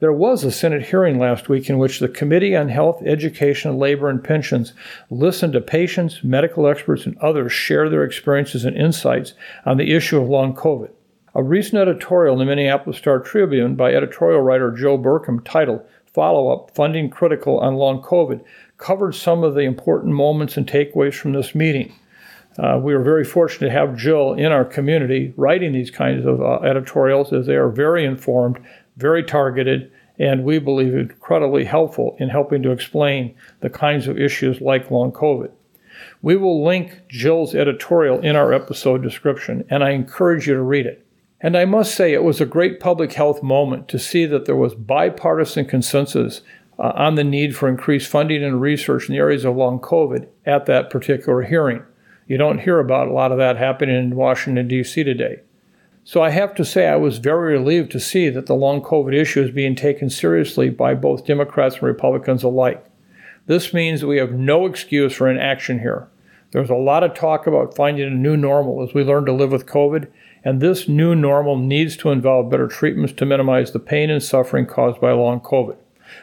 [0.00, 4.08] there was a Senate hearing last week in which the Committee on Health, Education, Labor,
[4.08, 4.72] and Pensions
[5.10, 9.34] listened to patients, medical experts, and others share their experiences and insights
[9.66, 10.90] on the issue of long COVID.
[11.34, 16.50] A recent editorial in the Minneapolis Star Tribune by editorial writer Jill Burcum titled Follow
[16.50, 18.44] Up Funding Critical on Long COVID
[18.76, 21.94] covered some of the important moments and takeaways from this meeting.
[22.58, 26.40] Uh, we are very fortunate to have Jill in our community writing these kinds of
[26.40, 28.58] uh, editorials as they are very informed
[28.98, 34.60] very targeted, and we believe incredibly helpful in helping to explain the kinds of issues
[34.60, 35.50] like long COVID.
[36.20, 40.86] We will link Jill's editorial in our episode description, and I encourage you to read
[40.86, 41.06] it.
[41.40, 44.56] And I must say, it was a great public health moment to see that there
[44.56, 46.40] was bipartisan consensus
[46.78, 50.26] uh, on the need for increased funding and research in the areas of long COVID
[50.46, 51.82] at that particular hearing.
[52.26, 55.02] You don't hear about a lot of that happening in Washington, D.C.
[55.04, 55.40] today.
[56.04, 59.14] So I have to say, I was very relieved to see that the long COVID
[59.14, 62.84] issue is being taken seriously by both Democrats and Republicans alike.
[63.46, 66.08] This means we have no excuse for inaction here.
[66.50, 69.52] There's a lot of talk about finding a new normal as we learn to live
[69.52, 70.08] with COVID,
[70.48, 74.64] and this new normal needs to involve better treatments to minimize the pain and suffering
[74.64, 75.76] caused by long COVID.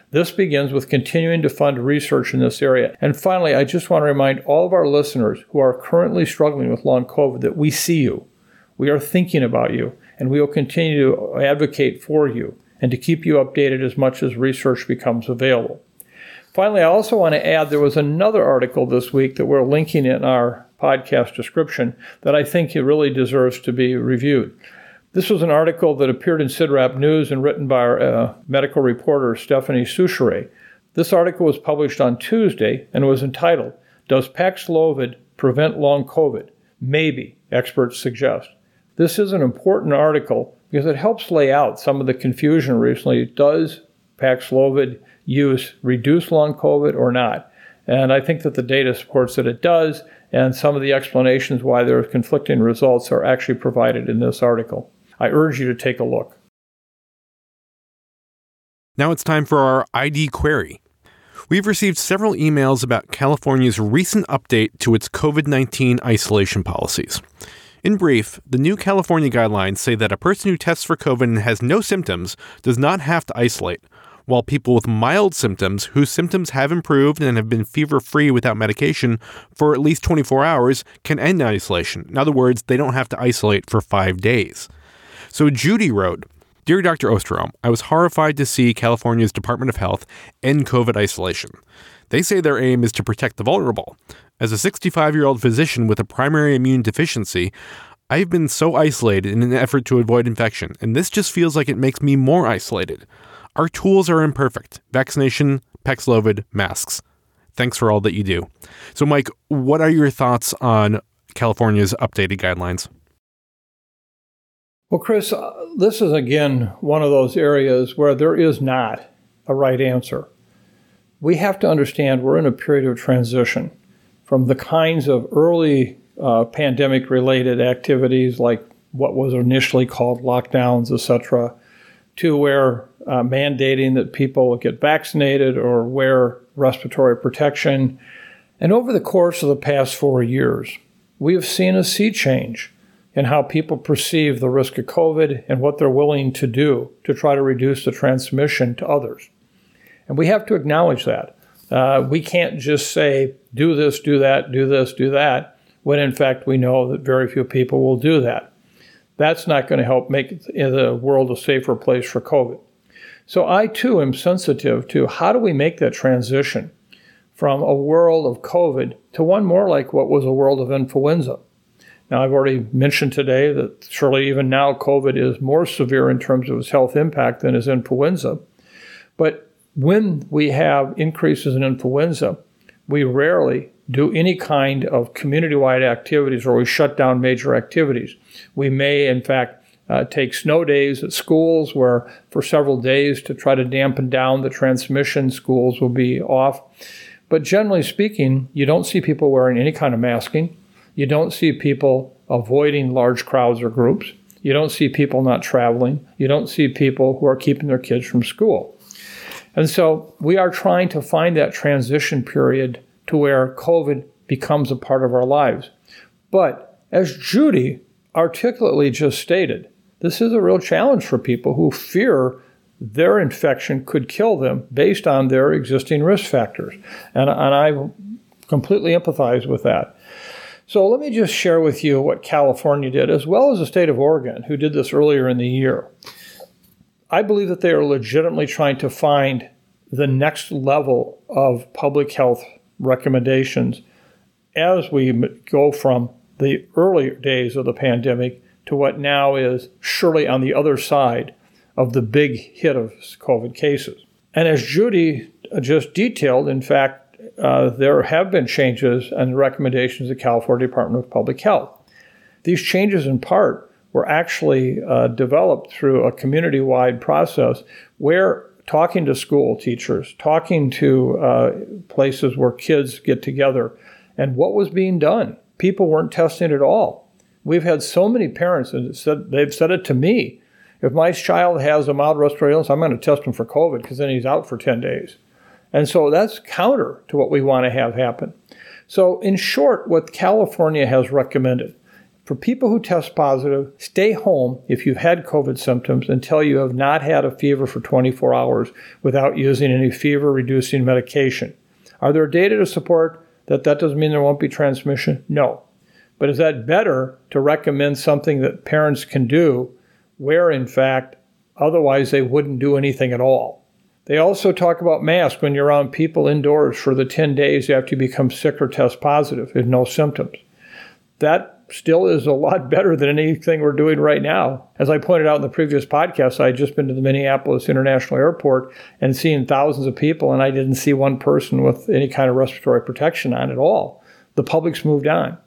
[0.09, 2.97] This begins with continuing to fund research in this area.
[2.99, 6.71] And finally, I just want to remind all of our listeners who are currently struggling
[6.71, 8.25] with long COVID that we see you.
[8.79, 12.97] We are thinking about you, and we will continue to advocate for you and to
[12.97, 15.83] keep you updated as much as research becomes available.
[16.51, 20.07] Finally, I also want to add there was another article this week that we're linking
[20.07, 24.57] in our podcast description that I think it really deserves to be reviewed.
[25.13, 28.81] This was an article that appeared in CIDRAP News and written by our uh, medical
[28.81, 30.49] reporter Stephanie Soucheray.
[30.93, 33.73] This article was published on Tuesday and was entitled,
[34.09, 36.49] Does Paxlovid Prevent Long COVID?
[36.81, 38.49] Maybe, experts suggest.
[38.97, 43.25] This is an important article because it helps lay out some of the confusion recently.
[43.25, 43.81] Does
[44.17, 47.51] Paxlovid use reduce long COVID or not?
[47.88, 51.63] And I think that the data supports that it does, and some of the explanations
[51.63, 54.91] why there are conflicting results are actually provided in this article.
[55.19, 56.38] I urge you to take a look.
[58.97, 60.81] Now it's time for our ID query.
[61.49, 67.21] We've received several emails about California's recent update to its COVID 19 isolation policies.
[67.83, 71.38] In brief, the new California guidelines say that a person who tests for COVID and
[71.38, 73.83] has no symptoms does not have to isolate,
[74.25, 78.57] while people with mild symptoms whose symptoms have improved and have been fever free without
[78.57, 79.19] medication
[79.53, 82.05] for at least 24 hours can end isolation.
[82.09, 84.67] In other words, they don't have to isolate for five days.
[85.29, 86.25] So Judy wrote,
[86.65, 87.09] Dear Dr.
[87.09, 90.05] Osterholm, I was horrified to see California's Department of Health
[90.41, 91.51] end COVID isolation.
[92.09, 93.97] They say their aim is to protect the vulnerable.
[94.39, 97.53] As a 65 year old physician with a primary immune deficiency,
[98.09, 101.69] I've been so isolated in an effort to avoid infection, and this just feels like
[101.69, 103.07] it makes me more isolated.
[103.55, 107.01] Our tools are imperfect vaccination, Paxlovid, masks.
[107.53, 108.49] Thanks for all that you do.
[108.93, 110.99] So, Mike, what are your thoughts on
[111.35, 112.89] California's updated guidelines?
[114.89, 119.09] Well, Chris, uh, this is again one of those areas where there is not
[119.47, 120.27] a right answer.
[121.21, 123.71] We have to understand we're in a period of transition
[124.25, 130.91] from the kinds of early uh, pandemic related activities like what was initially called lockdowns,
[130.91, 131.53] etc.,
[132.17, 137.99] to where uh, mandating that people get vaccinated or wear respiratory protection.
[138.59, 140.77] And over the course of the past four years,
[141.19, 142.73] we have seen a sea change
[143.13, 147.13] in how people perceive the risk of COVID and what they're willing to do to
[147.13, 149.29] try to reduce the transmission to others.
[150.07, 151.37] And we have to acknowledge that.
[151.71, 156.13] Uh, we can't just say, do this, do that, do this, do that, when in
[156.13, 158.51] fact we know that very few people will do that.
[159.17, 162.59] That's not going to help make the world a safer place for COVID.
[163.25, 166.71] So I too am sensitive to how do we make that transition
[167.33, 171.39] from a world of COVID to one more like what was a world of influenza.
[172.11, 176.49] Now, I've already mentioned today that surely even now COVID is more severe in terms
[176.49, 178.38] of its health impact than is influenza.
[179.17, 182.38] But when we have increases in influenza,
[182.88, 188.15] we rarely do any kind of community wide activities or we shut down major activities.
[188.53, 193.33] We may, in fact, uh, take snow days at schools where for several days to
[193.33, 196.61] try to dampen down the transmission, schools will be off.
[197.29, 200.57] But generally speaking, you don't see people wearing any kind of masking.
[200.95, 204.11] You don't see people avoiding large crowds or groups.
[204.41, 206.07] You don't see people not traveling.
[206.17, 208.77] You don't see people who are keeping their kids from school.
[209.55, 214.75] And so we are trying to find that transition period to where COVID becomes a
[214.75, 215.69] part of our lives.
[216.31, 217.81] But as Judy
[218.15, 219.69] articulately just stated,
[219.99, 222.41] this is a real challenge for people who fear
[222.81, 226.73] their infection could kill them based on their existing risk factors.
[227.13, 227.89] And, and I
[228.47, 229.97] completely empathize with that.
[230.67, 233.88] So let me just share with you what California did, as well as the state
[233.88, 235.88] of Oregon, who did this earlier in the year.
[237.10, 239.47] I believe that they are legitimately trying to find
[239.91, 242.43] the next level of public health
[242.79, 243.81] recommendations
[244.55, 245.12] as we
[245.45, 250.54] go from the early days of the pandemic to what now is surely on the
[250.54, 251.34] other side
[251.78, 254.06] of the big hit of COVID cases.
[254.34, 260.17] And as Judy just detailed, in fact, uh, there have been changes and recommendations of
[260.17, 261.69] the California Department of Public Health.
[262.43, 267.63] These changes, in part, were actually uh, developed through a community wide process
[267.97, 271.51] where talking to school teachers, talking to uh,
[271.88, 273.78] places where kids get together,
[274.17, 275.38] and what was being done.
[275.58, 277.04] People weren't testing at all.
[277.45, 280.41] We've had so many parents, and said, they've said it to me.
[280.81, 283.81] If my child has a mild respiratory illness, I'm going to test him for COVID
[283.81, 285.15] because then he's out for 10 days.
[285.71, 288.34] And so that's counter to what we want to have happen.
[288.88, 291.75] So, in short, what California has recommended
[292.25, 296.73] for people who test positive, stay home if you've had COVID symptoms until you have
[296.73, 298.69] not had a fever for 24 hours
[299.03, 301.55] without using any fever reducing medication.
[302.01, 305.23] Are there data to support that that doesn't mean there won't be transmission?
[305.29, 305.62] No.
[306.25, 309.71] But is that better to recommend something that parents can do
[310.17, 311.17] where, in fact,
[311.55, 313.63] otherwise they wouldn't do anything at all?
[314.05, 317.93] They also talk about masks when you're around people indoors for the 10 days after
[317.93, 320.35] you become sick or test positive with no symptoms.
[321.19, 324.67] That still is a lot better than anything we're doing right now.
[324.79, 327.69] As I pointed out in the previous podcast, I had just been to the Minneapolis
[327.69, 332.07] International Airport and seen thousands of people, and I didn't see one person with any
[332.07, 334.03] kind of respiratory protection on at all.
[334.34, 335.38] The public's moved on.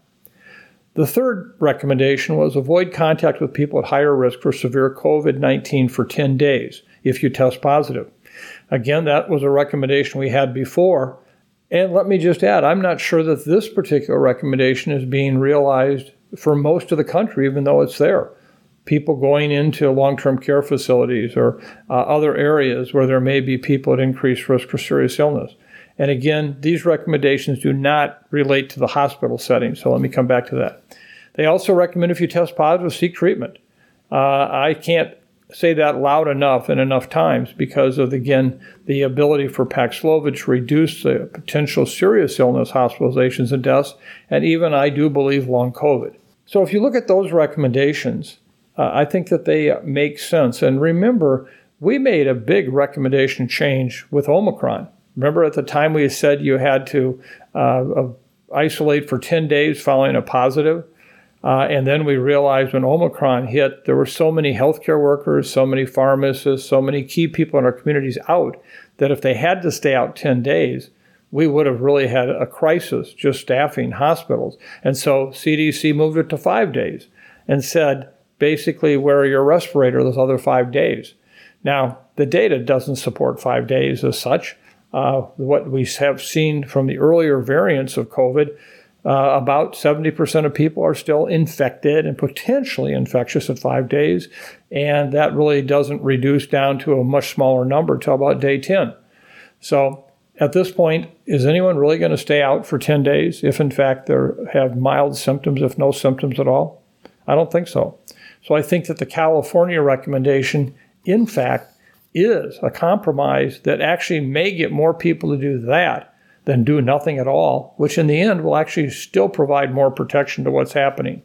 [0.98, 5.88] The third recommendation was avoid contact with people at higher risk for severe COVID 19
[5.88, 8.10] for 10 days if you test positive.
[8.72, 11.16] Again, that was a recommendation we had before.
[11.70, 16.10] And let me just add, I'm not sure that this particular recommendation is being realized
[16.36, 18.32] for most of the country, even though it's there.
[18.84, 23.56] People going into long term care facilities or uh, other areas where there may be
[23.56, 25.54] people at increased risk for serious illness.
[25.98, 30.26] And again, these recommendations do not relate to the hospital setting, so let me come
[30.26, 30.82] back to that.
[31.34, 33.58] They also recommend if you test positive, seek treatment.
[34.10, 35.14] Uh, I can't
[35.52, 40.50] say that loud enough and enough times because of, again, the ability for Paxlovid to
[40.50, 43.94] reduce the potential serious illness, hospitalizations, and deaths,
[44.30, 46.14] and even, I do believe, long COVID.
[46.46, 48.38] So if you look at those recommendations,
[48.76, 50.62] uh, I think that they make sense.
[50.62, 54.88] And remember, we made a big recommendation change with Omicron.
[55.18, 57.20] Remember at the time we said you had to
[57.52, 58.12] uh, uh
[58.54, 60.84] isolate for 10 days following a positive?
[61.42, 65.66] Uh, and then we realized when Omicron hit, there were so many healthcare workers, so
[65.66, 68.62] many pharmacists, so many key people in our communities out
[68.98, 70.90] that if they had to stay out 10 days,
[71.32, 74.56] we would have really had a crisis just staffing hospitals.
[74.82, 77.08] And so CDC moved it to five days
[77.46, 78.08] and said,
[78.38, 81.14] basically, wear your respirator those other five days.
[81.64, 84.56] Now, the data doesn't support five days as such.
[84.92, 88.56] Uh, what we have seen from the earlier variants of COVID
[89.04, 94.28] uh, about 70% of people are still infected and potentially infectious at five days.
[94.70, 98.92] And that really doesn't reduce down to a much smaller number till about day 10.
[99.60, 100.04] So
[100.40, 103.70] at this point, is anyone really going to stay out for 10 days if, in
[103.70, 104.16] fact, they
[104.52, 106.82] have mild symptoms, if no symptoms at all?
[107.26, 107.98] I don't think so.
[108.44, 110.74] So I think that the California recommendation,
[111.04, 111.72] in fact,
[112.24, 116.14] is a compromise that actually may get more people to do that
[116.44, 120.44] than do nothing at all, which in the end will actually still provide more protection
[120.44, 121.22] to what's happening.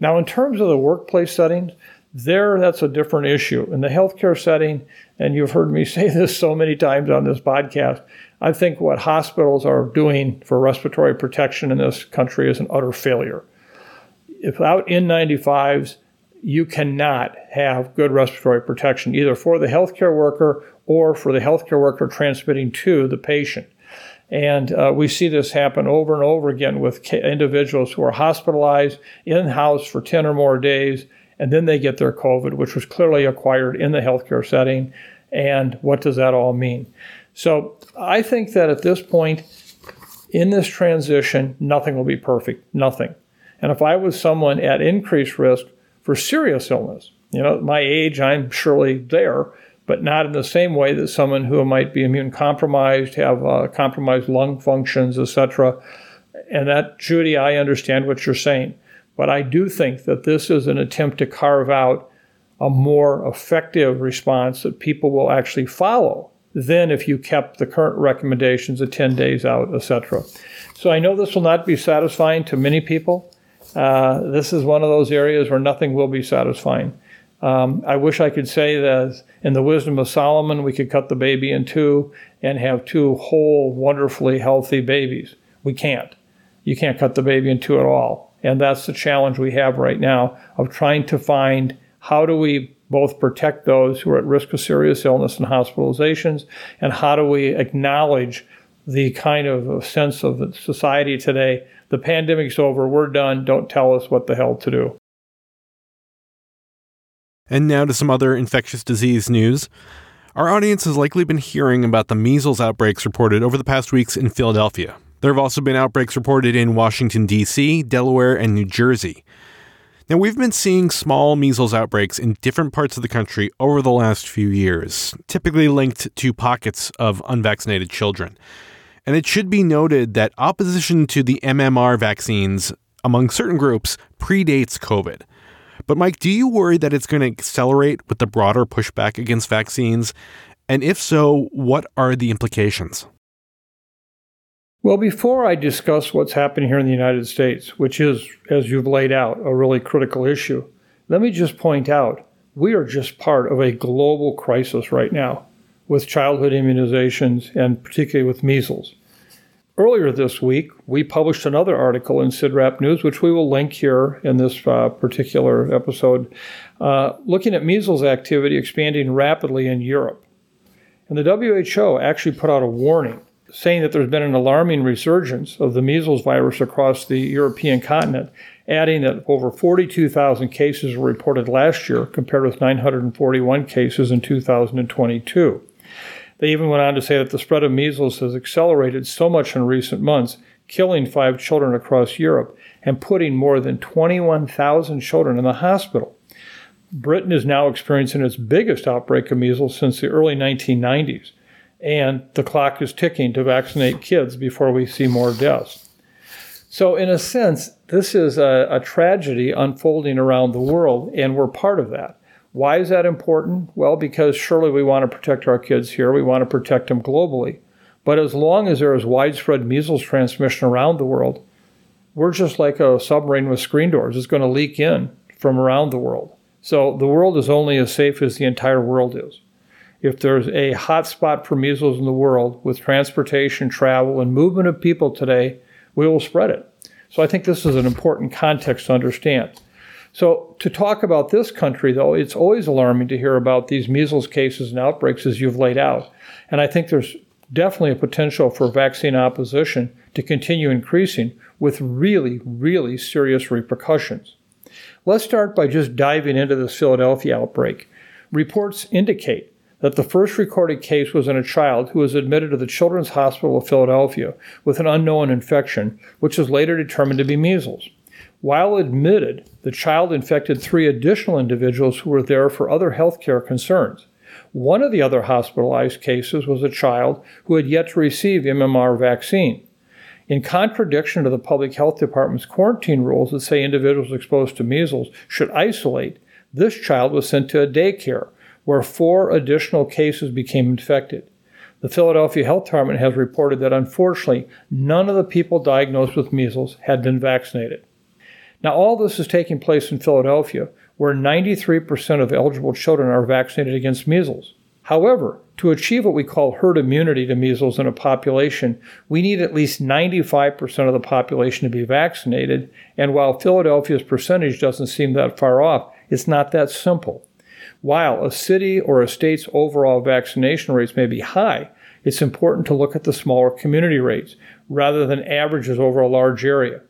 [0.00, 1.72] Now, in terms of the workplace settings,
[2.12, 3.72] there that's a different issue.
[3.72, 4.84] In the healthcare setting,
[5.18, 8.02] and you've heard me say this so many times on this podcast,
[8.40, 12.92] I think what hospitals are doing for respiratory protection in this country is an utter
[12.92, 13.44] failure.
[14.42, 15.96] Without N95s,
[16.42, 21.80] you cannot have good respiratory protection either for the healthcare worker or for the healthcare
[21.80, 23.66] worker transmitting to the patient.
[24.30, 28.98] And uh, we see this happen over and over again with individuals who are hospitalized
[29.26, 31.04] in house for 10 or more days,
[31.38, 34.92] and then they get their COVID, which was clearly acquired in the healthcare setting.
[35.32, 36.92] And what does that all mean?
[37.34, 39.42] So I think that at this point
[40.30, 43.14] in this transition, nothing will be perfect, nothing.
[43.60, 45.66] And if I was someone at increased risk
[46.10, 49.52] for serious illness, you know, my age, I'm surely there
[49.86, 53.66] but not in the same way that someone who might be immune compromised, have uh,
[53.66, 55.80] compromised lung functions, etc.
[56.48, 58.74] And that, Judy, I understand what you're saying.
[59.16, 62.08] But I do think that this is an attempt to carve out
[62.60, 67.98] a more effective response that people will actually follow than if you kept the current
[67.98, 70.22] recommendations of 10 days out, etc.
[70.76, 73.32] So I know this will not be satisfying to many people.
[73.74, 76.98] Uh, this is one of those areas where nothing will be satisfying.
[77.42, 81.08] Um, I wish I could say that in the wisdom of Solomon, we could cut
[81.08, 82.12] the baby in two
[82.42, 85.36] and have two whole, wonderfully healthy babies.
[85.62, 86.14] We can't.
[86.64, 88.34] You can't cut the baby in two at all.
[88.42, 92.76] And that's the challenge we have right now of trying to find how do we
[92.90, 96.44] both protect those who are at risk of serious illness and hospitalizations,
[96.80, 98.44] and how do we acknowledge
[98.86, 104.10] the kind of sense of society today the pandemic's over, we're done, don't tell us
[104.10, 104.98] what the hell to do.
[107.48, 109.68] And now to some other infectious disease news.
[110.36, 114.16] Our audience has likely been hearing about the measles outbreaks reported over the past weeks
[114.16, 114.94] in Philadelphia.
[115.20, 119.24] There have also been outbreaks reported in Washington, D.C., Delaware, and New Jersey.
[120.08, 123.90] Now, we've been seeing small measles outbreaks in different parts of the country over the
[123.90, 128.38] last few years, typically linked to pockets of unvaccinated children.
[129.06, 132.72] And it should be noted that opposition to the MMR vaccines
[133.02, 135.22] among certain groups predates COVID.
[135.86, 139.48] But, Mike, do you worry that it's going to accelerate with the broader pushback against
[139.48, 140.12] vaccines?
[140.68, 143.06] And if so, what are the implications?
[144.82, 148.86] Well, before I discuss what's happening here in the United States, which is, as you've
[148.86, 150.64] laid out, a really critical issue,
[151.08, 155.46] let me just point out we are just part of a global crisis right now
[155.90, 158.94] with childhood immunizations and particularly with measles.
[159.76, 164.20] Earlier this week, we published another article in CIDRAP News, which we will link here
[164.22, 166.32] in this uh, particular episode,
[166.80, 170.24] uh, looking at measles activity expanding rapidly in Europe.
[171.08, 173.22] And the WHO actually put out a warning
[173.52, 178.30] saying that there's been an alarming resurgence of the measles virus across the European continent,
[178.68, 185.66] adding that over 42,000 cases were reported last year compared with 941 cases in 2022.
[186.40, 189.54] They even went on to say that the spread of measles has accelerated so much
[189.54, 190.38] in recent months,
[190.68, 196.16] killing five children across Europe and putting more than 21,000 children in the hospital.
[196.90, 201.32] Britain is now experiencing its biggest outbreak of measles since the early 1990s,
[201.78, 205.90] and the clock is ticking to vaccinate kids before we see more deaths.
[206.68, 211.48] So, in a sense, this is a, a tragedy unfolding around the world, and we're
[211.48, 212.19] part of that.
[212.52, 213.70] Why is that important?
[213.76, 217.02] Well, because surely we want to protect our kids here, we want to protect them
[217.02, 217.58] globally.
[218.04, 221.46] But as long as there is widespread measles transmission around the world,
[222.14, 224.16] we're just like a submarine with screen doors.
[224.16, 226.34] It's going to leak in from around the world.
[226.60, 229.40] So the world is only as safe as the entire world is.
[230.02, 234.66] If there's a hot spot for measles in the world with transportation, travel, and movement
[234.66, 235.58] of people today,
[235.94, 236.66] we will spread it.
[237.10, 239.60] So I think this is an important context to understand.
[240.12, 244.26] So, to talk about this country, though, it's always alarming to hear about these measles
[244.26, 246.10] cases and outbreaks as you've laid out.
[246.50, 247.14] And I think there's
[247.52, 254.36] definitely a potential for vaccine opposition to continue increasing with really, really serious repercussions.
[255.06, 257.88] Let's start by just diving into this Philadelphia outbreak.
[258.32, 262.56] Reports indicate that the first recorded case was in a child who was admitted to
[262.56, 264.34] the Children's Hospital of Philadelphia
[264.64, 267.88] with an unknown infection, which was later determined to be measles.
[268.42, 273.40] While admitted, the child infected three additional individuals who were there for other health care
[273.40, 274.06] concerns.
[274.52, 278.98] One of the other hospitalized cases was a child who had yet to receive MMR
[278.98, 279.66] vaccine.
[280.26, 285.08] In contradiction to the public health department's quarantine rules that say individuals exposed to measles
[285.28, 286.18] should isolate,
[286.54, 288.28] this child was sent to a daycare
[288.64, 291.28] where four additional cases became infected.
[291.80, 296.76] The Philadelphia Health Department has reported that unfortunately none of the people diagnosed with measles
[296.82, 297.84] had been vaccinated.
[298.62, 303.74] Now, all this is taking place in Philadelphia, where 93% of eligible children are vaccinated
[303.74, 304.54] against measles.
[304.82, 309.40] However, to achieve what we call herd immunity to measles in a population, we need
[309.40, 312.70] at least 95% of the population to be vaccinated.
[312.96, 317.26] And while Philadelphia's percentage doesn't seem that far off, it's not that simple.
[317.82, 321.70] While a city or a state's overall vaccination rates may be high,
[322.04, 324.36] it's important to look at the smaller community rates
[324.68, 326.80] rather than averages over a large area.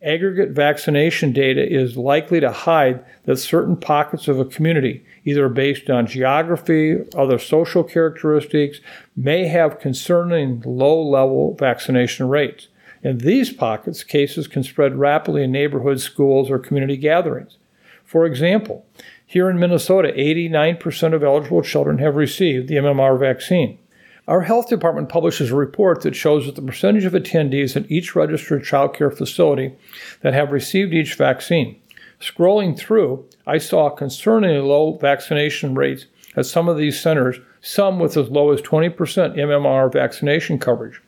[0.00, 5.90] Aggregate vaccination data is likely to hide that certain pockets of a community, either based
[5.90, 8.80] on geography, or other social characteristics,
[9.16, 12.68] may have concerning low level vaccination rates.
[13.02, 17.58] In these pockets, cases can spread rapidly in neighborhoods, schools, or community gatherings.
[18.04, 18.86] For example,
[19.26, 23.78] here in Minnesota, 89% of eligible children have received the MMR vaccine.
[24.28, 28.14] Our health department publishes a report that shows that the percentage of attendees at each
[28.14, 29.74] registered child care facility
[30.20, 31.80] that have received each vaccine.
[32.20, 36.04] Scrolling through, I saw concerningly low vaccination rates
[36.36, 41.00] at some of these centers, some with as low as 20% MMR vaccination coverage.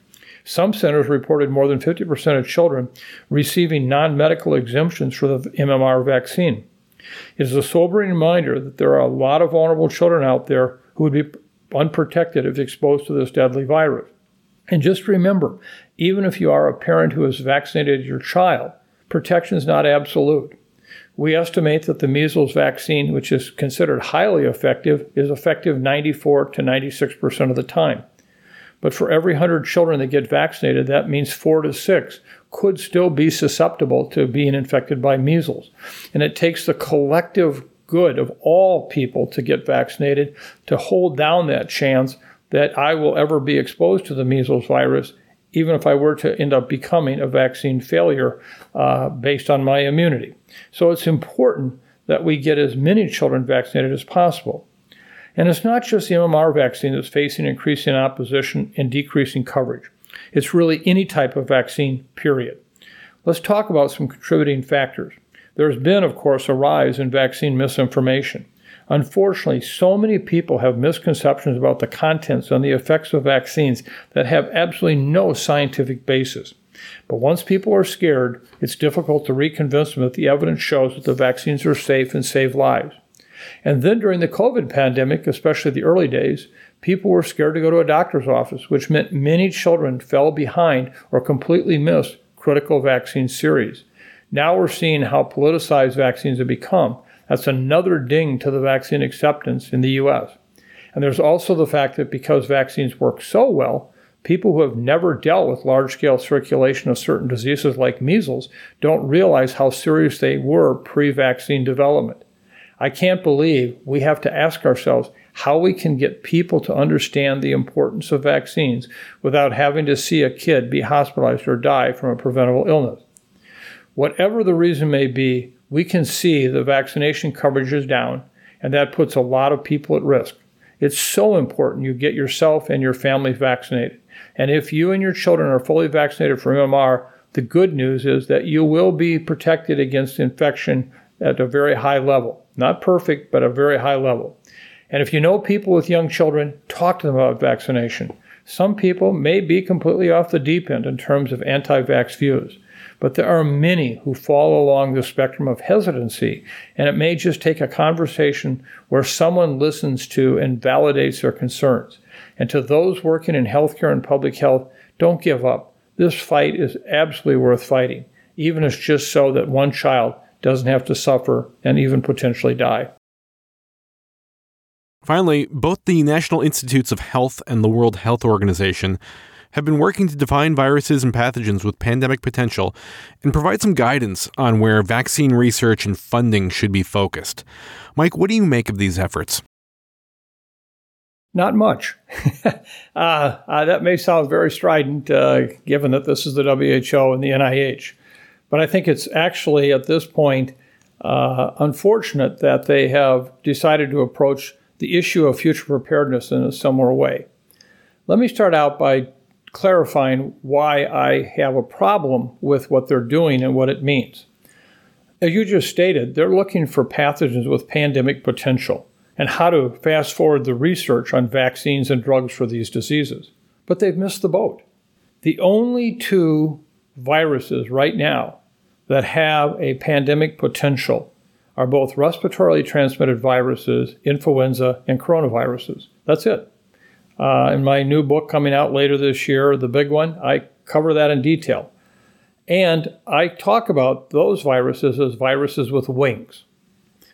[0.43, 2.89] Some centers reported more than 50% of children
[3.29, 6.65] receiving non medical exemptions for the MMR vaccine.
[7.37, 10.81] It is a sobering reminder that there are a lot of vulnerable children out there
[10.95, 11.39] who would be
[11.75, 14.11] unprotected if exposed to this deadly virus.
[14.69, 15.59] And just remember,
[15.99, 18.73] even if you are a parent who has vaccinated your child,
[19.09, 20.57] protection is not absolute.
[21.17, 26.63] We estimate that the measles vaccine, which is considered highly effective, is effective 94 to
[26.63, 28.05] 96% of the time.
[28.81, 33.11] But for every 100 children that get vaccinated, that means 4 to 6 could still
[33.11, 35.71] be susceptible to being infected by measles.
[36.15, 40.35] And it takes the collective good of all people to get vaccinated
[40.67, 42.17] to hold down that chance
[42.51, 45.13] that I will ever be exposed to the measles virus,
[45.53, 48.41] even if I were to end up becoming a vaccine failure
[48.75, 50.35] uh, based on my immunity.
[50.71, 54.67] So it's important that we get as many children vaccinated as possible.
[55.37, 59.91] And it's not just the MMR vaccine that's facing increasing opposition and decreasing coverage.
[60.33, 62.59] It's really any type of vaccine, period.
[63.25, 65.15] Let's talk about some contributing factors.
[65.57, 68.47] There's been, of course, a rise in vaccine misinformation.
[68.89, 73.83] Unfortunately, so many people have misconceptions about the contents and the effects of vaccines
[74.15, 76.55] that have absolutely no scientific basis.
[77.07, 81.05] But once people are scared, it's difficult to reconvince them that the evidence shows that
[81.05, 82.95] the vaccines are safe and save lives.
[83.65, 86.49] And then during the COVID pandemic, especially the early days,
[86.81, 90.93] people were scared to go to a doctor's office, which meant many children fell behind
[91.11, 93.85] or completely missed critical vaccine series.
[94.33, 96.99] Now we're seeing how politicized vaccines have become.
[97.29, 100.37] That's another ding to the vaccine acceptance in the US.
[100.95, 105.15] And there's also the fact that because vaccines work so well, people who have never
[105.15, 108.49] dealt with large scale circulation of certain diseases like measles
[108.81, 112.25] don't realize how serious they were pre vaccine development.
[112.79, 117.43] I can't believe we have to ask ourselves how we can get people to understand
[117.43, 118.89] the importance of vaccines
[119.23, 123.03] without having to see a kid be hospitalized or die from a preventable illness.
[123.95, 128.23] Whatever the reason may be, we can see the vaccination coverage is down,
[128.63, 130.37] and that puts a lot of people at risk.
[130.81, 134.01] It's so important you get yourself and your family vaccinated.
[134.37, 138.27] And if you and your children are fully vaccinated for MMR, The good news is
[138.27, 142.45] that you will be protected against infection at a very high level.
[142.57, 144.37] Not perfect, but a very high level.
[144.91, 148.17] And if you know people with young children, talk to them about vaccination.
[148.45, 152.59] Some people may be completely off the deep end in terms of anti vax views,
[153.01, 156.45] but there are many who fall along the spectrum of hesitancy,
[156.77, 161.99] and it may just take a conversation where someone listens to and validates their concerns.
[162.39, 165.75] And to those working in healthcare and public health, don't give up.
[165.97, 168.05] This fight is absolutely worth fighting,
[168.37, 172.55] even if it's just so that one child doesn't have to suffer and even potentially
[172.55, 172.91] die.
[175.03, 178.99] Finally, both the National Institutes of Health and the World Health Organization
[179.53, 182.75] have been working to define viruses and pathogens with pandemic potential
[183.23, 187.45] and provide some guidance on where vaccine research and funding should be focused.
[187.97, 189.43] Mike, what do you make of these efforts?
[191.33, 191.97] Not much.
[192.45, 192.49] uh,
[192.97, 197.31] uh, that may sound very strident, uh, given that this is the WHO and the
[197.31, 197.93] NIH.
[198.49, 200.55] But I think it's actually at this point
[201.03, 206.53] uh, unfortunate that they have decided to approach the issue of future preparedness in a
[206.53, 207.27] similar way.
[208.07, 209.09] Let me start out by
[209.53, 214.27] clarifying why I have a problem with what they're doing and what it means.
[215.21, 218.89] As you just stated, they're looking for pathogens with pandemic potential
[219.19, 223.31] and how to fast forward the research on vaccines and drugs for these diseases.
[223.67, 224.63] But they've missed the boat.
[225.23, 226.65] The only two
[226.97, 228.39] viruses right now
[228.87, 231.13] that have a pandemic potential
[231.57, 235.89] are both respiratory transmitted viruses, influenza, and coronaviruses.
[236.07, 236.50] That's it.
[237.21, 240.95] Uh, in my new book coming out later this year, the big one, I cover
[240.95, 241.71] that in detail.
[242.49, 246.45] And I talk about those viruses as viruses with wings,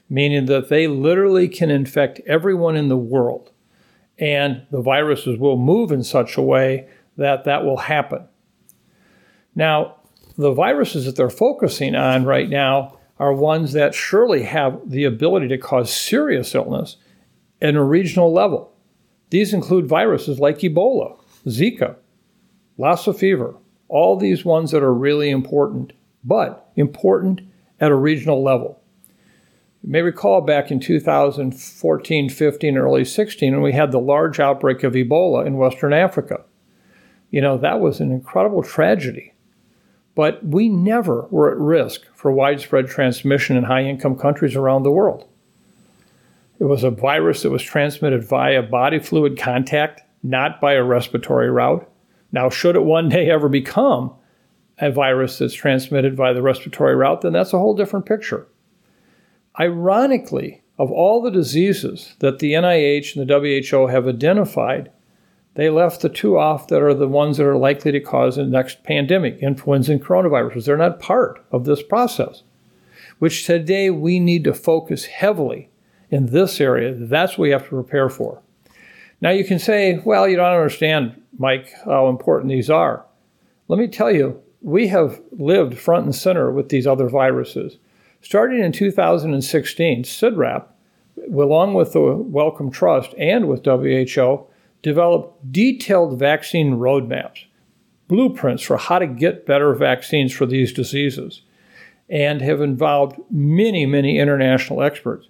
[0.08, 3.50] meaning that they literally can infect everyone in the world.
[4.16, 8.28] And the viruses will move in such a way that that will happen.
[9.56, 9.96] Now,
[10.38, 15.48] the viruses that they're focusing on right now are ones that surely have the ability
[15.48, 16.96] to cause serious illness
[17.60, 18.72] at a regional level.
[19.30, 21.96] These include viruses like Ebola, Zika,
[22.78, 23.56] Lassa fever,
[23.88, 27.40] all these ones that are really important, but important
[27.80, 28.80] at a regional level.
[29.82, 34.82] You may recall back in 2014, 15, early 16, when we had the large outbreak
[34.82, 36.44] of Ebola in Western Africa.
[37.30, 39.32] You know, that was an incredible tragedy.
[40.14, 44.90] But we never were at risk for widespread transmission in high income countries around the
[44.90, 45.28] world.
[46.58, 51.50] It was a virus that was transmitted via body fluid contact, not by a respiratory
[51.50, 51.88] route.
[52.32, 54.14] Now, should it one day ever become
[54.78, 58.46] a virus that's transmitted by the respiratory route, then that's a whole different picture.
[59.58, 64.90] Ironically, of all the diseases that the NIH and the WHO have identified,
[65.54, 68.44] they left the two off that are the ones that are likely to cause the
[68.44, 70.66] next pandemic, influenza and coronaviruses.
[70.66, 72.42] They're not part of this process,
[73.18, 75.70] which today we need to focus heavily
[76.10, 76.94] in this area.
[76.94, 78.42] That's what we have to prepare for.
[79.20, 83.04] Now you can say, well, you don't understand, Mike, how important these are.
[83.68, 87.78] Let me tell you, we have lived front and center with these other viruses.
[88.20, 90.66] Starting in 2016, CIDRAP,
[91.32, 94.46] along with the Wellcome Trust and with WHO,
[94.82, 97.44] developed detailed vaccine roadmaps,
[98.08, 101.42] blueprints for how to get better vaccines for these diseases,
[102.08, 105.28] and have involved many, many international experts.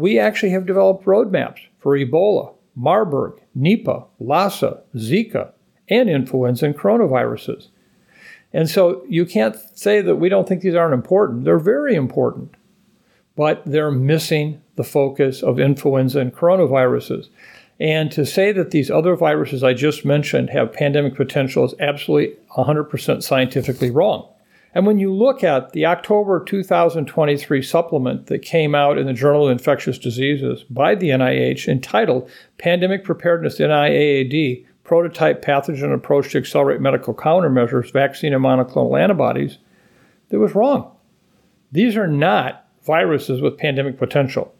[0.00, 5.52] We actually have developed roadmaps for Ebola, Marburg, Nipah, Lassa, Zika,
[5.90, 7.68] and influenza and coronaviruses.
[8.52, 11.44] And so you can't say that we don't think these aren't important.
[11.44, 12.54] They're very important,
[13.36, 17.28] but they're missing the focus of influenza and coronaviruses.
[17.78, 22.36] And to say that these other viruses I just mentioned have pandemic potential is absolutely
[22.56, 24.26] 100% scientifically wrong.
[24.74, 29.46] And when you look at the October 2023 supplement that came out in the Journal
[29.46, 36.80] of Infectious Diseases by the NIH entitled Pandemic Preparedness NIAID Prototype Pathogen Approach to Accelerate
[36.80, 39.58] Medical Countermeasures, Vaccine and Monoclonal Antibodies,
[40.30, 40.96] it was wrong.
[41.72, 44.54] These are not viruses with pandemic potential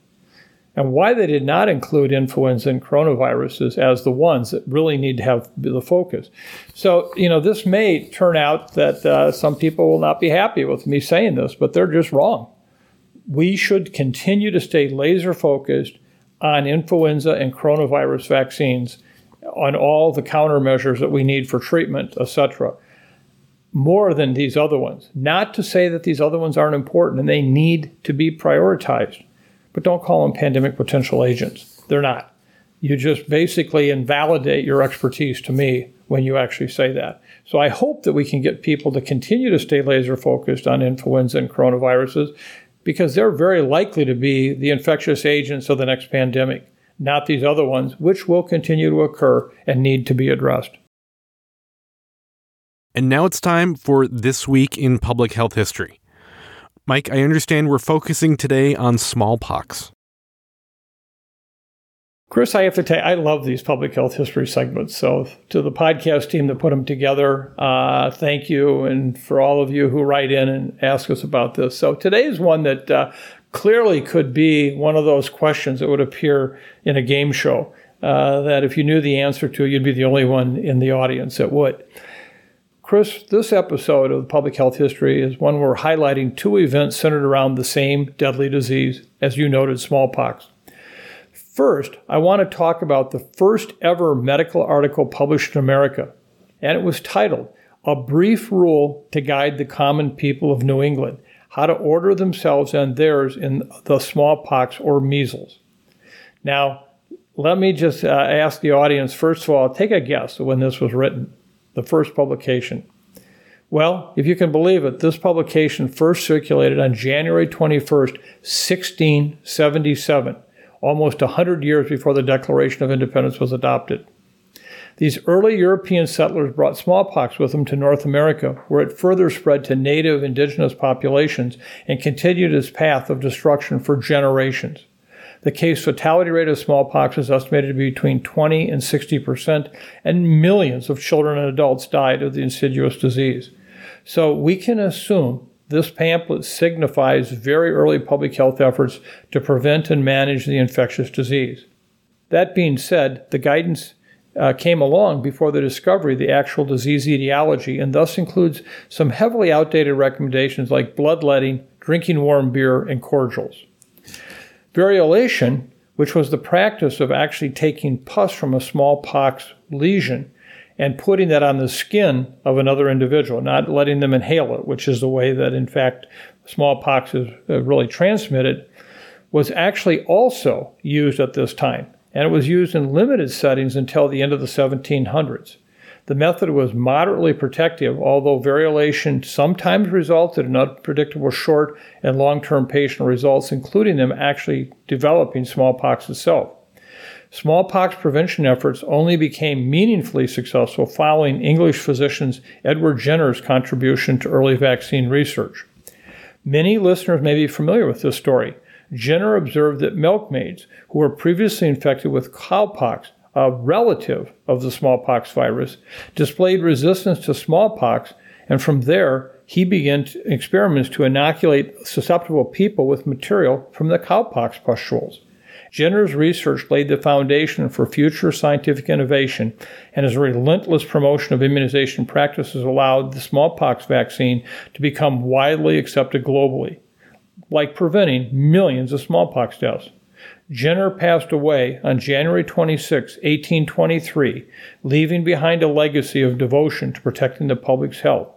[0.77, 5.16] and why they did not include influenza and coronaviruses as the ones that really need
[5.16, 6.31] to have the focus.
[6.75, 10.64] So, you know, this may turn out that uh, some people will not be happy
[10.64, 12.53] with me saying this, but they're just wrong.
[13.29, 15.99] We should continue to stay laser focused
[16.41, 18.99] on influenza and coronavirus vaccines,
[19.57, 22.75] on all the countermeasures that we need for treatment, etc.,
[23.73, 25.11] more than these other ones.
[25.14, 29.25] Not to say that these other ones aren't important and they need to be prioritized
[29.73, 31.83] but don't call them pandemic potential agents.
[31.89, 32.35] They're not.
[32.81, 37.23] You just basically invalidate your expertise to me when you actually say that.
[37.45, 40.83] So I hope that we can get people to continue to stay laser focused on
[40.83, 42.37] influenza and coronaviruses
[42.83, 47.45] because they're very likely to be the infectious agents of the next pandemic, not these
[47.45, 50.77] other ones, which will continue to occur and need to be addressed.
[52.95, 55.99] And now it's time for This Week in Public Health History.
[56.91, 59.93] Mike, I understand we're focusing today on smallpox.
[62.30, 64.97] Chris, I have to tell you, I love these public health history segments.
[64.97, 68.86] So, to the podcast team that put them together, uh, thank you.
[68.86, 71.78] And for all of you who write in and ask us about this.
[71.78, 73.12] So, today is one that uh,
[73.53, 77.72] clearly could be one of those questions that would appear in a game show.
[78.03, 80.91] Uh, that if you knew the answer to, you'd be the only one in the
[80.91, 81.84] audience that would.
[82.91, 87.24] Chris, this episode of Public Health History is one where we're highlighting two events centered
[87.24, 90.49] around the same deadly disease, as you noted, smallpox.
[91.32, 96.12] First, I want to talk about the first ever medical article published in America,
[96.61, 101.18] and it was titled A Brief Rule to Guide the Common People of New England
[101.51, 105.61] How to Order Themselves and Theirs in the Smallpox or Measles.
[106.43, 106.86] Now,
[107.36, 110.80] let me just uh, ask the audience first of all, take a guess when this
[110.80, 111.32] was written,
[111.75, 112.89] the first publication.
[113.71, 120.37] Well, if you can believe it, this publication first circulated on January 21st, 1677
[120.81, 124.07] almost 100 years before the Declaration of Independence was adopted.
[124.97, 129.64] These early European settlers brought smallpox with them to North America, where it further spread
[129.64, 131.57] to native indigenous populations
[131.87, 134.85] and continued its path of destruction for generations.
[135.43, 139.68] The case fatality rate of smallpox is estimated to be between 20 and 60 percent,
[140.05, 143.51] and millions of children and adults died of the insidious disease.
[144.05, 150.05] So we can assume this pamphlet signifies very early public health efforts to prevent and
[150.05, 151.64] manage the infectious disease.
[152.30, 153.95] That being said, the guidance
[154.38, 159.11] uh, came along before the discovery of the actual disease etiology and thus includes some
[159.11, 163.64] heavily outdated recommendations like bloodletting, drinking warm beer, and cordials.
[164.75, 170.31] Variolation, which was the practice of actually taking pus from a smallpox lesion
[170.79, 174.89] and putting that on the skin of another individual, not letting them inhale it, which
[174.89, 176.07] is the way that, in fact,
[176.47, 178.66] smallpox is uh, really transmitted,
[179.31, 181.87] was actually also used at this time.
[182.14, 185.57] And it was used in limited settings until the end of the 1700s.
[186.11, 192.66] The method was moderately protective, although variolation sometimes resulted in unpredictable short and long term
[192.66, 196.50] patient results, including them actually developing smallpox itself.
[197.30, 202.34] Smallpox prevention efforts only became meaningfully successful following English physician
[202.64, 205.64] Edward Jenner's contribution to early vaccine research.
[206.44, 208.56] Many listeners may be familiar with this story.
[208.92, 215.31] Jenner observed that milkmaids who were previously infected with cowpox, a relative of the smallpox
[215.33, 215.76] virus,
[216.14, 218.14] displayed resistance to smallpox,
[218.49, 224.62] and from there, he began experiments to inoculate susceptible people with material from the cowpox
[224.64, 225.20] pustules.
[225.70, 229.57] Jenner's research laid the foundation for future scientific innovation,
[229.95, 236.24] and his relentless promotion of immunization practices allowed the smallpox vaccine to become widely accepted
[236.24, 236.81] globally,
[237.51, 239.91] like preventing millions of smallpox deaths.
[240.51, 244.48] Jenner passed away on January 26, 1823,
[244.82, 248.28] leaving behind a legacy of devotion to protecting the public's health.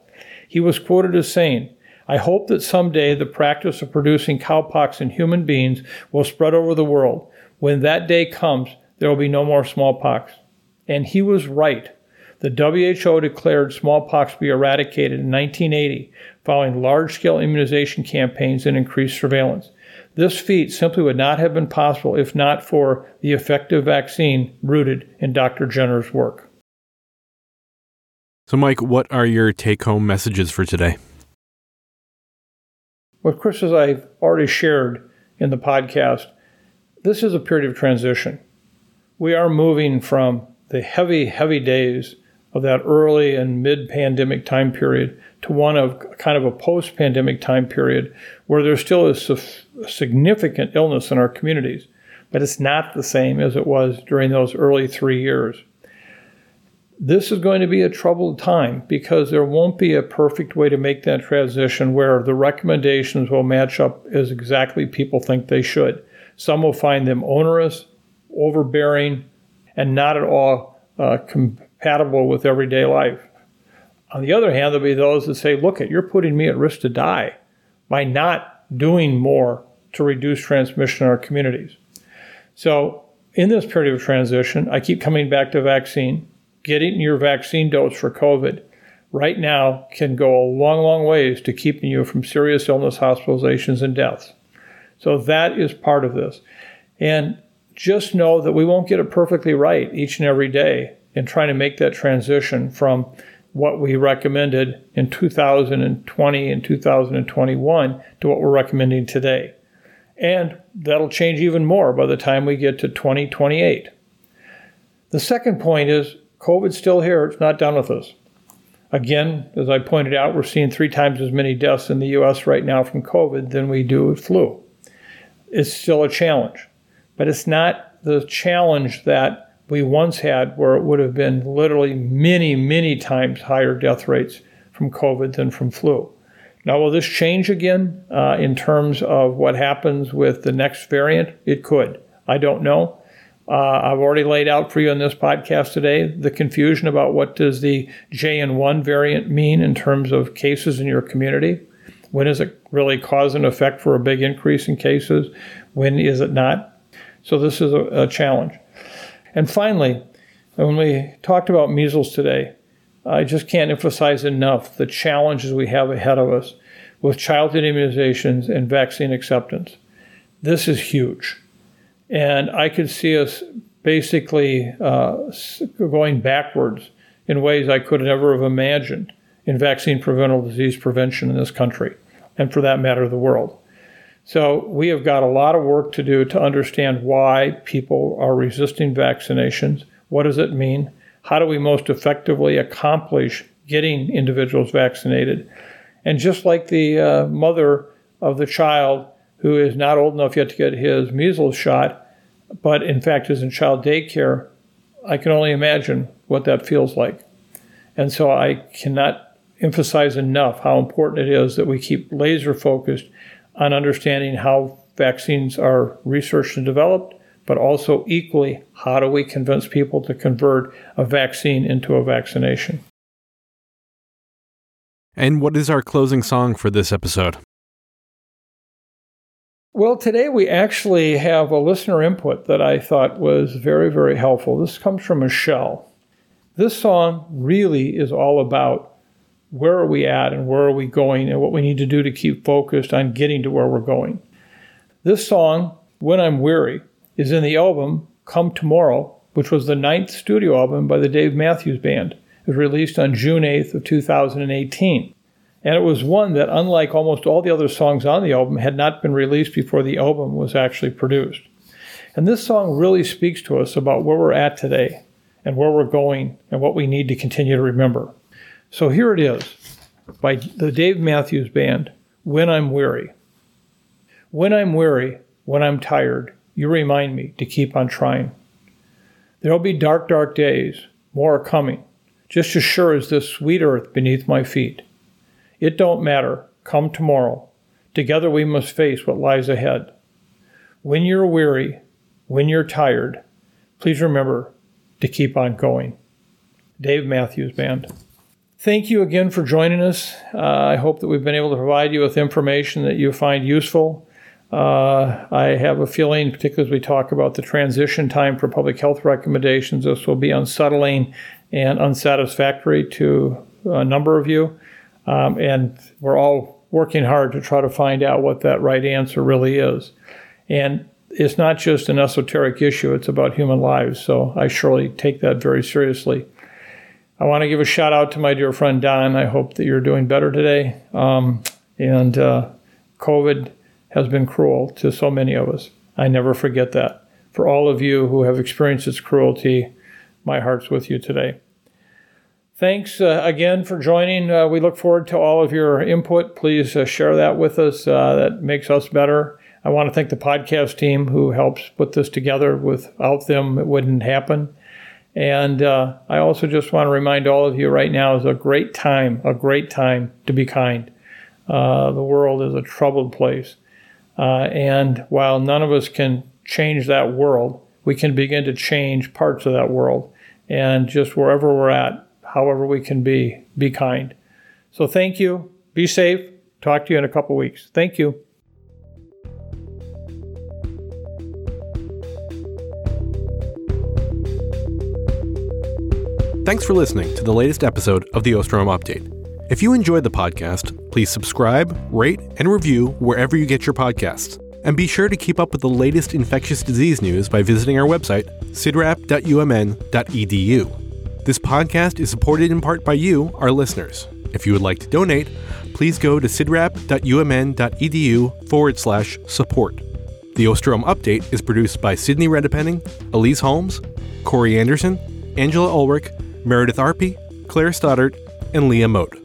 [0.47, 1.69] He was quoted as saying,
[2.07, 6.75] I hope that someday the practice of producing cowpox in human beings will spread over
[6.75, 7.27] the world.
[7.57, 10.33] When that day comes, there will be no more smallpox.
[10.87, 11.89] And he was right.
[12.41, 16.11] The WHO declared smallpox be eradicated in 1980
[16.43, 19.71] following large scale immunization campaigns and increased surveillance.
[20.15, 25.09] This feat simply would not have been possible if not for the effective vaccine rooted
[25.19, 25.65] in Dr.
[25.65, 26.51] Jenner's work.
[28.47, 30.97] So, Mike, what are your take home messages for today?
[33.23, 35.09] Well, Chris, as I've already shared
[35.39, 36.27] in the podcast,
[37.03, 38.39] this is a period of transition.
[39.17, 42.15] We are moving from the heavy, heavy days
[42.53, 46.95] of that early and mid pandemic time period to one of kind of a post
[46.95, 48.13] pandemic time period
[48.47, 51.87] where there still is a significant illness in our communities,
[52.31, 55.63] but it's not the same as it was during those early three years
[57.05, 60.69] this is going to be a troubled time because there won't be a perfect way
[60.69, 65.61] to make that transition where the recommendations will match up as exactly people think they
[65.61, 66.01] should.
[66.37, 67.87] Some will find them onerous,
[68.37, 69.25] overbearing,
[69.75, 71.17] and not at all uh,
[71.83, 73.19] compatible with everyday life.
[74.13, 76.79] On the other hand, there'll be those that say, look, you're putting me at risk
[76.81, 77.35] to die
[77.89, 81.75] by not doing more to reduce transmission in our communities.
[82.55, 83.03] So
[83.33, 86.29] in this period of transition, I keep coming back to vaccine.
[86.63, 88.63] Getting your vaccine dose for COVID
[89.11, 93.81] right now can go a long, long ways to keeping you from serious illness, hospitalizations,
[93.81, 94.31] and deaths.
[94.99, 96.39] So that is part of this.
[96.99, 97.37] And
[97.75, 101.47] just know that we won't get it perfectly right each and every day in trying
[101.47, 103.05] to make that transition from
[103.53, 109.53] what we recommended in 2020 and 2021 to what we're recommending today.
[110.17, 113.89] And that'll change even more by the time we get to 2028.
[115.11, 118.13] The second point is COVID's still here, it's not done with us.
[118.91, 122.45] Again, as I pointed out, we're seeing three times as many deaths in the US
[122.45, 124.61] right now from COVID than we do with flu.
[125.49, 126.67] It's still a challenge,
[127.17, 131.95] but it's not the challenge that we once had where it would have been literally
[131.95, 134.39] many, many times higher death rates
[134.71, 136.11] from COVID than from flu.
[136.63, 141.35] Now, will this change again uh, in terms of what happens with the next variant?
[141.47, 141.99] It could.
[142.27, 143.01] I don't know.
[143.47, 147.35] Uh, I've already laid out for you in this podcast today the confusion about what
[147.35, 151.59] does the JN1 variant mean in terms of cases in your community.
[152.11, 155.35] When is it really cause and effect for a big increase in cases?
[155.73, 156.79] When is it not?
[157.23, 158.53] So this is a, a challenge.
[159.35, 160.03] And finally,
[160.55, 162.55] when we talked about measles today,
[163.05, 166.53] I just can't emphasize enough the challenges we have ahead of us
[167.01, 169.77] with childhood immunizations and vaccine acceptance.
[170.41, 171.41] This is huge.
[172.09, 173.43] And I could see us
[173.81, 175.17] basically uh,
[175.77, 176.91] going backwards
[177.27, 179.11] in ways I could never have imagined
[179.45, 181.95] in vaccine preventable disease prevention in this country,
[182.37, 183.57] and for that matter, the world.
[184.25, 188.35] So we have got a lot of work to do to understand why people are
[188.35, 189.83] resisting vaccinations.
[190.09, 190.91] What does it mean?
[191.23, 195.49] How do we most effectively accomplish getting individuals vaccinated?
[196.05, 197.85] And just like the uh, mother
[198.21, 199.07] of the child
[199.37, 202.07] who is not old enough yet to get his measles shot,
[202.61, 204.47] but in fact is in child daycare,
[205.05, 207.25] I can only imagine what that feels like.
[207.97, 213.05] And so I cannot emphasize enough how important it is that we keep laser focused
[213.55, 219.67] on understanding how vaccines are researched and developed, but also equally, how do we convince
[219.67, 222.83] people to convert a vaccine into a vaccination?
[225.15, 227.37] And what is our closing song for this episode?
[229.75, 234.57] Well, today we actually have a listener input that I thought was very, very helpful.
[234.57, 235.91] This comes from Michelle.
[236.55, 238.92] This song really is all about
[239.53, 242.01] where are we at and where are we going and what we need to do
[242.01, 244.19] to keep focused on getting to where we're going.
[245.03, 246.81] This song, When I'm Weary,
[247.17, 251.35] is in the album Come Tomorrow, which was the ninth studio album by the Dave
[251.35, 252.13] Matthews Band.
[252.13, 255.13] It was released on June 8th of 2018.
[255.63, 258.75] And it was one that, unlike almost all the other songs on the album, had
[258.75, 261.41] not been released before the album was actually produced.
[262.15, 265.05] And this song really speaks to us about where we're at today
[265.45, 268.11] and where we're going and what we need to continue to remember.
[268.73, 269.43] So here it is
[270.19, 271.91] by the Dave Matthews Band
[272.23, 273.11] When I'm Weary.
[274.31, 278.31] When I'm weary, when I'm tired, you remind me to keep on trying.
[279.41, 281.83] There'll be dark, dark days, more are coming,
[282.29, 284.81] just as sure as this sweet earth beneath my feet.
[285.59, 287.47] It don't matter, come tomorrow.
[287.93, 289.93] Together we must face what lies ahead.
[290.81, 291.79] When you're weary,
[292.25, 293.23] when you're tired,
[293.77, 294.51] please remember
[294.99, 295.95] to keep on going.
[296.81, 297.93] Dave Matthews Band.
[298.63, 300.15] Thank you again for joining us.
[300.33, 303.45] Uh, I hope that we've been able to provide you with information that you find
[303.45, 304.07] useful.
[304.53, 308.79] Uh, I have a feeling, particularly as we talk about the transition time for public
[308.79, 311.13] health recommendations, this will be unsettling
[311.51, 314.57] and unsatisfactory to a number of you.
[315.07, 319.21] Um, and we're all working hard to try to find out what that right answer
[319.21, 319.91] really is.
[320.47, 323.99] And it's not just an esoteric issue, it's about human lives.
[323.99, 326.25] So I surely take that very seriously.
[327.23, 329.15] I want to give a shout out to my dear friend Don.
[329.15, 330.75] I hope that you're doing better today.
[330.93, 331.41] Um,
[331.79, 332.49] and uh,
[332.97, 333.49] COVID
[333.91, 335.69] has been cruel to so many of us.
[335.95, 337.07] I never forget that.
[337.31, 339.73] For all of you who have experienced its cruelty,
[340.25, 341.39] my heart's with you today.
[342.57, 344.29] Thanks uh, again for joining.
[344.29, 346.35] Uh, we look forward to all of your input.
[346.35, 347.87] Please uh, share that with us.
[347.87, 349.39] Uh, that makes us better.
[349.63, 352.57] I want to thank the podcast team who helps put this together.
[352.57, 354.53] Without them, it wouldn't happen.
[355.15, 358.33] And uh, I also just want to remind all of you right now is a
[358.33, 360.91] great time, a great time to be kind.
[361.47, 363.55] Uh, the world is a troubled place.
[364.17, 369.13] Uh, and while none of us can change that world, we can begin to change
[369.13, 370.11] parts of that world.
[370.49, 374.13] And just wherever we're at, however we can be, be kind.
[374.71, 375.51] So thank you.
[375.73, 376.29] Be safe.
[376.61, 377.69] Talk to you in a couple weeks.
[377.73, 378.23] Thank you.
[386.45, 389.09] Thanks for listening to the latest episode of the Osterholm Update.
[389.49, 394.37] If you enjoyed the podcast, please subscribe, rate, and review wherever you get your podcasts.
[394.65, 397.87] And be sure to keep up with the latest infectious disease news by visiting our
[397.87, 401.23] website, cidrap.umn.edu.
[401.23, 404.09] This podcast is supported in part by you, our listeners.
[404.33, 405.29] If you would like to donate,
[405.73, 409.77] please go to cidrap.umn.edu forward slash support.
[410.35, 413.79] The Osterholm Update is produced by Sydney Redepenning, Elise Holmes,
[414.25, 414.99] Corey Anderson,
[415.37, 416.09] Angela Ulrich,
[416.45, 417.17] Meredith Appy,
[417.47, 418.15] Claire Stoddart,
[418.53, 419.22] and Leah Moat.